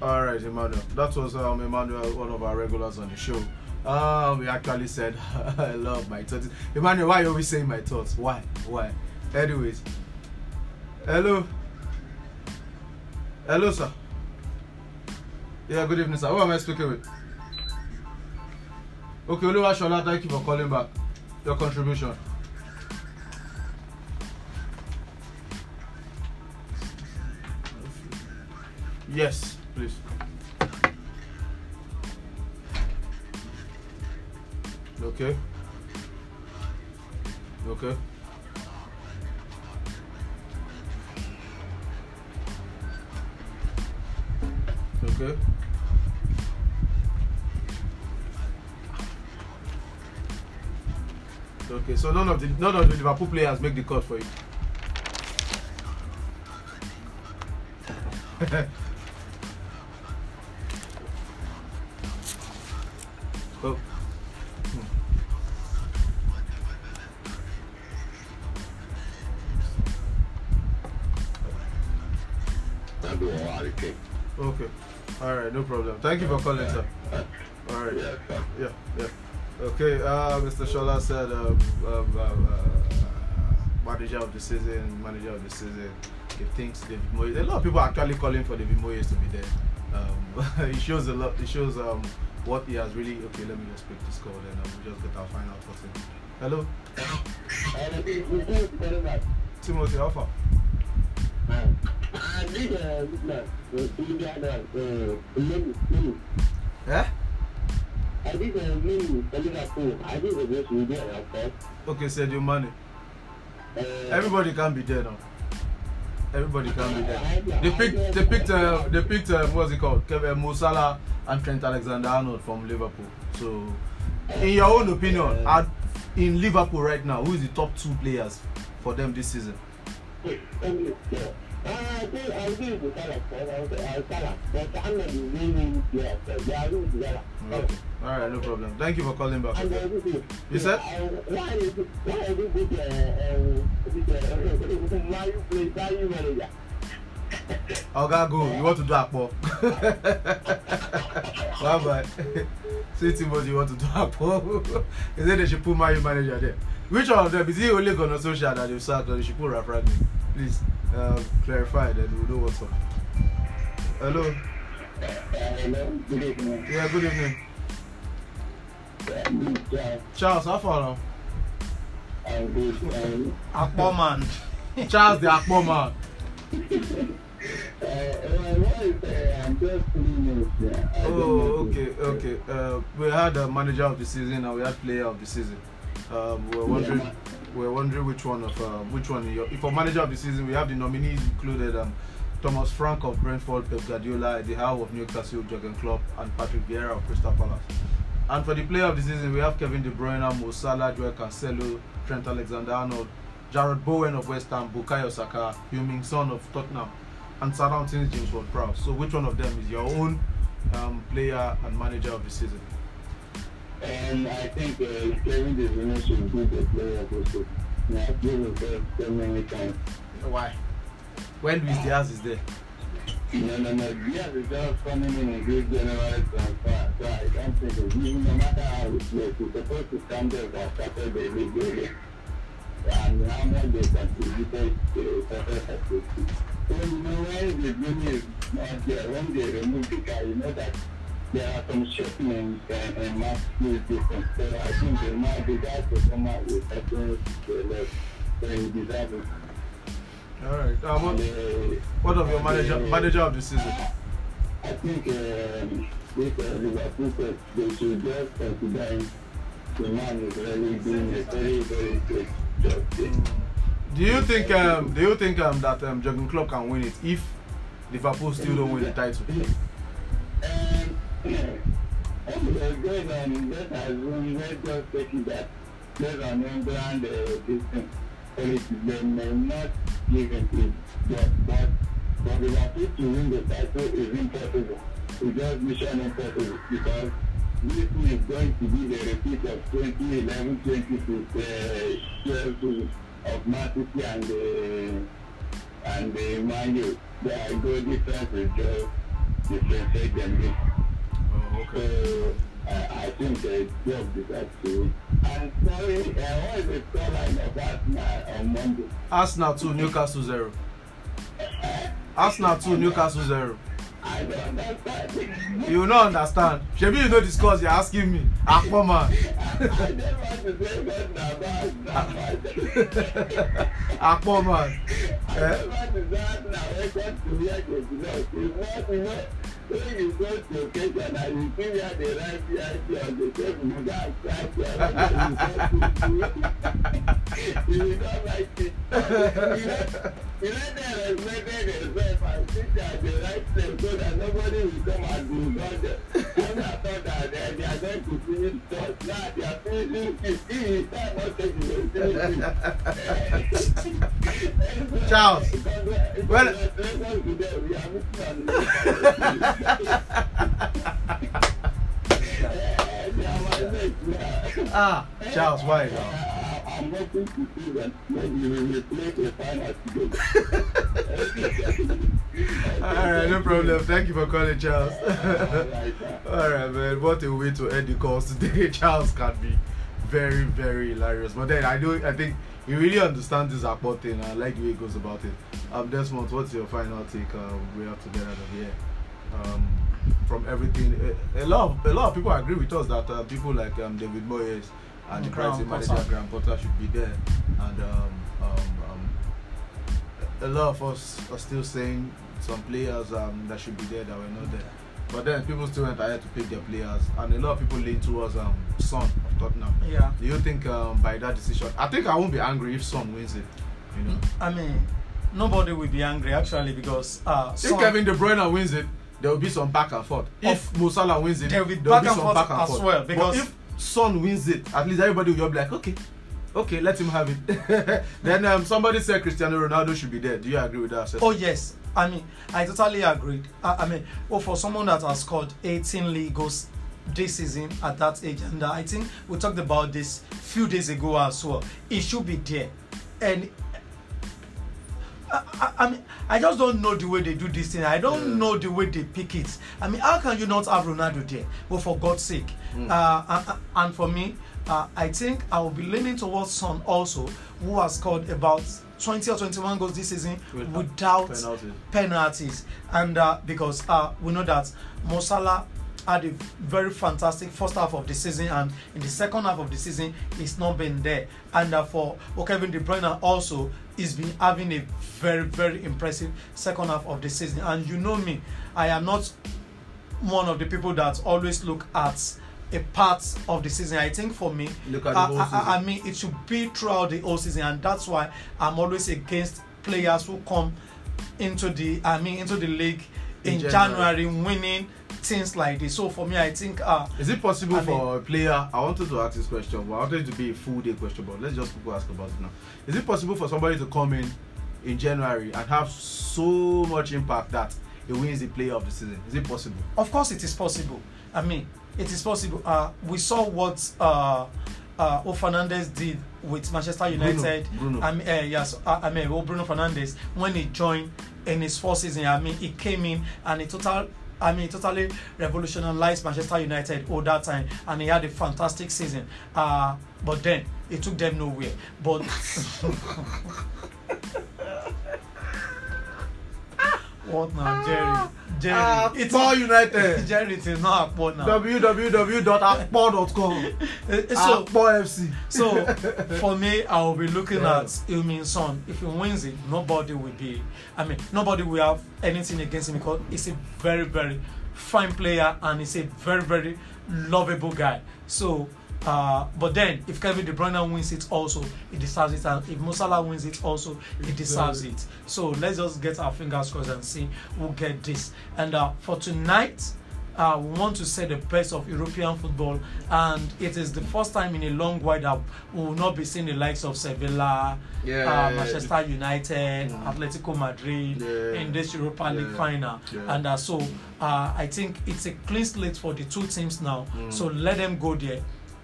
[0.01, 0.81] All right, Emmanuel.
[0.95, 3.37] That was um, Emmanuel, one of our regulars on the show.
[3.85, 5.15] Um, he actually said,
[5.59, 6.49] I love my thoughts.
[6.73, 8.17] Emmanuel, why are you always saying my thoughts?
[8.17, 8.41] Why?
[8.67, 8.91] Why?
[9.35, 9.83] Anyways.
[11.05, 11.45] Hello.
[13.45, 13.91] Hello, sir.
[15.69, 16.29] Yeah, good evening, sir.
[16.29, 17.07] Who am I speaking with?
[19.29, 20.87] Okay, Oluwashola, thank you for calling back.
[21.45, 22.17] Your contribution.
[29.13, 29.57] Yes,
[35.21, 35.37] Okay.
[37.67, 37.95] Okay.
[45.03, 45.37] Okay.
[51.69, 54.25] Okay, so none of the none of the Liverpool players make the cut for you.
[75.51, 75.99] right, no problem.
[76.01, 76.85] Thank you for calling, sir.
[77.69, 77.95] All right.
[78.59, 78.69] Yeah.
[78.97, 79.07] Yeah.
[79.61, 80.65] Okay, uh, Mr.
[80.65, 85.91] Shola said, um, um, uh, uh, manager of the season, manager of the season.
[86.37, 87.39] He thinks David Moyes.
[87.39, 89.45] A lot of people are actually calling for David Moyes to be there.
[89.93, 91.39] Um, it shows a lot.
[91.39, 92.01] It shows um,
[92.45, 93.17] what he has really.
[93.25, 96.01] Okay, let me just pick this call and we'll just get our final thoughts in.
[96.39, 96.65] Hello,
[97.77, 99.21] And we we do it very much.
[99.61, 100.27] Timothy Alpha.
[111.87, 112.67] Okay, said your money.
[113.77, 113.81] Uh,
[114.11, 115.17] Everybody can be there now.
[116.33, 117.61] Everybody can be there.
[117.61, 118.13] They picked.
[118.13, 118.49] They picked.
[118.49, 119.31] Uh, they picked.
[119.31, 120.07] Uh, what's it called?
[120.07, 123.05] Kevin Mo Salah and Trent Alexander-Arnold from Liverpool.
[123.39, 123.65] So,
[124.41, 125.65] in your own opinion, at,
[126.15, 128.39] in Liverpool right now, who is the top two players
[128.81, 129.55] for them this season?
[137.51, 137.75] Okay.
[138.03, 138.75] All right, no problem.
[138.77, 139.63] Thank you for calling back.
[139.63, 139.71] Is-
[140.51, 140.79] You said?
[140.79, 141.87] Why is it, is
[144.91, 144.97] it
[148.29, 148.55] go.
[148.55, 149.31] You want to do Akpo?
[151.61, 152.05] bye bye.
[152.97, 154.83] See Timothy, you want to do Akpo?
[155.15, 156.55] He said they should put my manager there.
[156.89, 157.47] Which one of them?
[157.47, 160.05] Is he Ole Gunnar Solskjaer that they sacked or they should put Ralf Rangnick?
[160.33, 160.59] Please
[160.95, 162.69] uh, clarify then we'll know what's up.
[163.99, 164.33] Hello.
[165.31, 166.65] Hello, good evening.
[166.69, 167.37] Yeah, good evening.
[170.15, 170.97] Charles, how far now?
[173.53, 174.87] Akpo man.
[174.87, 175.93] Charles the Akpo man.
[177.81, 177.85] Uh,
[179.43, 180.89] I'm just three minutes here.
[180.95, 182.37] I don't know Oh, okay, okay.
[182.47, 185.57] Uh, we had a manager of the season and we had player of the season.
[186.11, 187.11] Um, we we're wondering, Yeah.
[187.53, 189.29] We we're wondering which one of um, which one.
[189.33, 191.93] Your, for manager of the season, we have the nominees included um,
[192.41, 196.95] Thomas Frank of Brentford, Pep Guardiola, Eddie Howe of Newcastle, Jurgen Klopp, and Patrick Vieira
[196.95, 197.61] of Crystal Palace.
[198.29, 201.11] And for the player of the season, we have Kevin De Bruyne, Mo Salah, Joel
[201.11, 203.07] Cancelo, Trent Alexander-Arnold,
[203.51, 206.89] Jarrod Bowen of West Ham, Bukayo Saka, Heung-min Son of Tottenham,
[207.41, 208.85] and Southampton's James Ward-Prowse.
[208.85, 210.19] So which one of them is your own
[210.75, 212.61] um, player and manager of the season?
[213.83, 217.45] And I think uh, Kevin De Bruyne should be the player the.
[217.89, 219.75] Now, I've given it so many times.
[220.23, 220.53] Why?
[221.41, 222.39] When Luis Diaz is there.
[223.33, 223.93] No, no, no.
[223.93, 226.93] Diaz is just coming in and good general transfer.
[226.99, 230.31] So I don't think it's even no matter how it plays, he's supposed to stand
[230.31, 231.95] there for Saturday league game.
[232.91, 236.27] And how much they contributed to of the team.
[236.67, 238.23] So, you know, when the game is
[238.53, 240.75] not there, when they remove the guy, you know that
[241.33, 244.25] there are some shortness and, and mass skill difference.
[244.37, 247.93] So I think the, ma- the guy to come out with something to the left.
[248.41, 249.23] So he deserves it.
[250.45, 250.83] All right.
[250.83, 253.71] Um, what, And, uh, what of your manager uh, manager of the season?
[254.63, 259.05] I think um, this uh, Liverpool they should just consider.
[259.77, 262.27] The man is really doing a very, very good
[262.61, 262.83] job.
[263.95, 266.93] Do you think um, do you think um, that um, Jurgen Klopp can win it
[267.03, 267.23] if
[267.91, 269.25] Liverpool still don't win the title?
[271.23, 275.47] Going on, let us assume, let's just take that
[275.99, 277.09] based on England, uh,
[277.45, 277.89] thing,
[278.35, 279.69] politics, they may not
[280.11, 280.73] give it to
[281.09, 281.69] but, but
[282.23, 284.79] for Liverpool to win the title is impossible.
[285.21, 287.11] It's just mission impossible because
[287.63, 292.89] this is going to be the repeat of 2011, 2012
[293.25, 293.71] of Man
[294.03, 295.03] and the
[295.85, 296.97] and the Man U.
[297.21, 298.87] The goal difference is just
[299.47, 300.55] differentiate them.
[301.33, 302.35] Oh, So
[302.67, 304.91] uh, I think the job is actually.
[305.25, 308.83] And sorry, uh, what is the scoreline of Arsenal on Monday?
[309.11, 310.51] Arsenal two, Newcastle zero.
[312.17, 313.57] Arsenal two, Newcastle zero.
[314.03, 315.69] I don't understand.
[315.69, 316.61] You will not understand.
[316.75, 318.25] Shebi you know the scores you're asking me.
[318.47, 319.11] Akpo man.
[319.11, 321.43] I just want to say that about
[321.87, 323.67] Arsenal.
[323.99, 324.79] Akpo man.
[325.29, 325.61] I Eh?
[329.71, 331.31] Just want to say Arsenal record to where they belong.
[331.31, 332.41] It's not, you know, when you go to occasion and you see where they write
[332.41, 334.31] VIP on the table, you got to
[337.67, 338.73] you will not like it.
[340.41, 344.81] You know, they respected themselves and sit at the right place so that nobody will
[344.83, 345.83] come and do God.
[346.11, 350.17] When I thought that they, they are going to finish first, now they are finishing
[350.17, 350.49] fifth.
[350.49, 351.75] If you start not taking the
[353.91, 354.20] finish
[355.09, 355.47] Charles,
[356.27, 356.55] when-
[364.73, 366.27] Ah, Charles, why now?
[366.67, 367.91] I'm hoping to see that
[369.91, 370.55] together.
[372.81, 373.83] Alright, no problem.
[373.83, 374.93] Thank you for calling, Charles.
[374.99, 375.91] Sir.
[376.27, 377.01] Alright, man.
[377.01, 378.69] What a way to end the calls today.
[378.69, 379.57] Charles can be
[380.07, 381.33] very, very hilarious.
[381.33, 382.35] But then I do I think
[382.65, 384.23] he really understands this Akpo thing.
[384.23, 385.33] I like the way he goes about it.
[385.71, 387.33] Um Desmond, what's your final take?
[387.33, 388.71] Uh, we have to get out of here.
[389.43, 389.67] Um,
[390.27, 393.23] from everything, a, a lot of a lot of people agree with us that uh,
[393.23, 394.65] people like um, David Moyes
[395.09, 396.09] and the Graham Brighton manager.
[396.09, 397.13] Graham Potter should be there,
[397.59, 398.59] and um, um,
[398.89, 399.09] um,
[400.41, 404.17] a lot of us are still saying some players um, that should be there that
[404.17, 404.61] were not there.
[405.11, 407.79] But then people still went ahead to pick their players, and a lot of people
[407.79, 409.73] lean towards um, Son of Tottenham.
[409.87, 410.11] Yeah.
[410.19, 411.67] Do you think um, by that decision?
[411.77, 413.43] I think I won't be angry if Son wins it.
[413.97, 414.79] You know, I mean,
[415.33, 418.85] nobody will be angry actually because uh, if Son- Kevin De Bruyne wins it,
[419.19, 420.27] there will be some back and forth.
[420.41, 423.37] If Mo Salah wins it, There will be back and forth as well, But because-
[423.37, 425.93] if Son wins it, at least everybody will be like, okay,
[426.55, 428.03] okay, let him have it.
[428.23, 430.37] then um, somebody said Cristiano Ronaldo should be there.
[430.37, 431.03] Do you agree with that?
[431.03, 431.23] assessment?
[431.23, 432.23] Oh yes, I mean
[432.53, 433.43] I totally agreed.
[433.63, 436.67] I, I mean, oh for someone that has scored 18 league goals
[437.13, 440.89] this season at that age, and uh, I think we talked about this few days
[440.89, 441.63] ago as well.
[441.89, 442.69] It should be there,
[443.21, 443.49] and
[445.31, 447.83] I, I, I mean I just don't know the way they do this thing.
[447.83, 448.35] I don't Yeah.
[448.35, 449.57] know the way they pick it.
[449.81, 451.45] I mean, how can you not have Ronaldo there?
[451.69, 452.89] Well, for God's sake, Mm.
[452.89, 454.35] uh, and, and for me,
[454.67, 457.27] uh, I think I will be leaning towards Son also,
[457.61, 458.63] who has scored about
[459.01, 461.71] 20 or 21 goals this season With- without penalties.
[461.91, 464.71] penalties and uh, because uh, we know that
[465.07, 465.65] Mo Salah
[466.07, 466.29] had a
[466.59, 470.11] very fantastic first half of the season, and in the second half of the season,
[470.35, 471.27] he's not been there.
[471.53, 474.79] And uh, for Kevin De Bruyne also, he's been having a
[475.19, 477.59] very very impressive second half of the season.
[477.59, 478.41] And you know me,
[478.75, 479.31] I am not
[480.21, 482.33] one of the people that always look at
[482.73, 483.97] a part of the season.
[483.97, 485.59] I think for me, Look at the I, whole season.
[485.59, 489.09] I, I mean, it should be throughout the whole season, and that's why I'm always
[489.09, 490.73] against players who come
[491.39, 493.03] into the, I mean, into the league
[493.43, 494.23] in, In January.
[494.23, 494.25] January.
[494.43, 495.95] winning things like this.
[495.95, 498.69] So for me, I think uh, Is it possible I mean- for a player?
[498.73, 500.93] I wanted to ask this question, but I wanted it to be a full day
[500.93, 501.25] question.
[501.25, 502.49] But let's just quickly ask about it now.
[502.87, 504.29] Is it possible for somebody to come in
[504.85, 507.73] in January and have so much impact that
[508.07, 509.19] he wins the player of the season?
[509.27, 509.77] Is it possible?
[509.97, 510.99] of course it is possible.
[511.33, 511.67] I mean,
[511.97, 512.61] it is possible.
[512.65, 514.45] Uh, we saw what uh,
[514.97, 517.67] uh, O Fernandes did with Manchester United.
[517.77, 518.01] Bruno.
[518.01, 521.11] I mean, uh, yes, uh, I mean, oh, Bruno Fernandes when he joined
[521.45, 522.25] in his first season.
[522.25, 524.07] I mean, he came in and he total.
[524.39, 529.27] I mean, totally revolutionized Manchester United all that time, and he had a fantastic season.
[529.55, 531.71] Uh, but then it took them nowhere.
[532.03, 532.21] But
[537.25, 537.99] what now, Jerry?
[538.01, 538.31] Ah.
[538.59, 540.27] Jerry, ah, Akpo United.
[540.27, 541.45] Jerry, it is not Akpo now.
[541.59, 543.53] www.akpo.com.
[543.53, 543.67] Uh,
[544.09, 545.31] eh, eh, so, Akpo FC.
[545.49, 545.85] so
[546.39, 547.79] for me, I will be looking Yeah.
[547.79, 548.83] at Heung-min Son.
[548.87, 550.61] If he wins it, nobody will be.
[550.97, 554.39] I mean, nobody will have anything against him because he's a very, very
[554.73, 556.77] fine player and he's a very, very
[557.09, 558.01] lovable guy.
[558.27, 558.67] So,
[559.05, 562.77] uh, but then if Kevin De Bruyne wins it, also he deserves it, and if
[562.79, 565.03] Mo Salah wins it, also he deserves it.
[565.25, 567.27] So let's just get our fingers crossed and see
[567.57, 568.31] who get this.
[568.57, 569.81] And uh, for tonight.
[570.33, 572.79] Uh, we want to say the best of European football,
[573.09, 575.37] and it is the first time in a long while that
[575.73, 578.23] we will not be seeing the likes of Sevilla, Yeah.
[578.47, 580.03] uh, Manchester United, Mm.
[580.05, 581.59] Atletico Madrid Yeah.
[581.61, 583.01] in this Europa League final.
[583.13, 583.35] Yeah.
[583.35, 583.81] And uh, so
[584.21, 587.05] uh, I think it's a clean slate for the two teams now.
[587.13, 587.31] Mm.
[587.33, 588.41] So let them go there,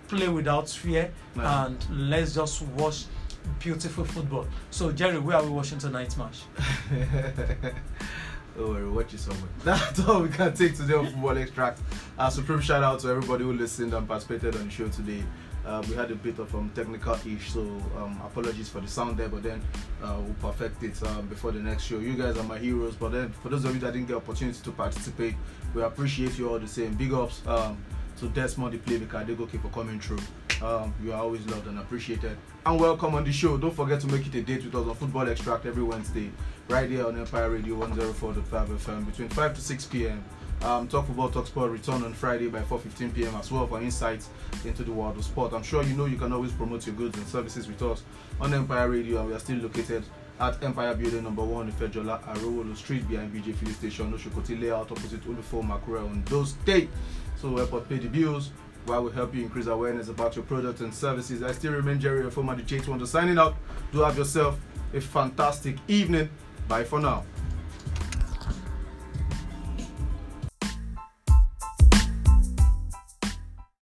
[0.08, 1.66] play without fear, Yeah.
[1.66, 3.06] and let's just watch
[3.60, 4.46] beautiful football.
[4.72, 6.42] So Jerry, where are we watching tonight's match?
[8.58, 9.50] Don't worry, watch it somewhere.
[9.64, 11.80] That's all we can take today on Football Extract.
[12.18, 15.24] A supreme shout out to everybody who listened and participated on the show today.
[15.64, 17.60] Uh, we had a bit of um, technical ish, so
[17.98, 19.62] um, apologies for the sound there, but then
[20.02, 22.00] uh, we'll perfect it um, before the next show.
[22.00, 24.58] You guys are my heroes, but then for those of you that didn't get opportunity
[24.64, 25.36] to participate,
[25.76, 26.94] we appreciate you all the same.
[26.94, 27.78] Big ups um,
[28.18, 30.20] to Desmond, the Play playmaker, Adegoke for coming through.
[30.66, 32.36] Um, you are always loved and appreciated.
[32.66, 33.58] And welcome on the show.
[33.58, 36.32] Don't forget to make it a date with us on Football Extract every Wednesday,
[36.68, 40.24] right here on Empire Radio 104.5 FM between 5 to 6 p.m.
[40.64, 43.36] Um, Talk Football, Talk Sport return on Friday by 4:15 p.m.
[43.36, 44.30] as well for insights
[44.66, 45.54] into the world of sport.
[45.54, 48.02] I'm sure you know you can always promote your goods and services with us
[48.42, 50.04] on Empire Radio, and we are still located
[50.40, 55.22] at Empire Building Number One, Ifejola, Arowolo Street, behind BJ Filling Station, Oshokoti Layout, opposite
[55.26, 56.90] Ulufo Makura on those State.
[57.42, 58.52] So help us pay the bills
[58.86, 61.44] while we help you increase awareness about your products and services.
[61.44, 63.56] I still remain Jerry, your former DJ Wonder signing out.
[63.92, 64.60] Do have yourself
[64.94, 66.30] a fantastic evening.
[66.68, 67.24] Bye for now.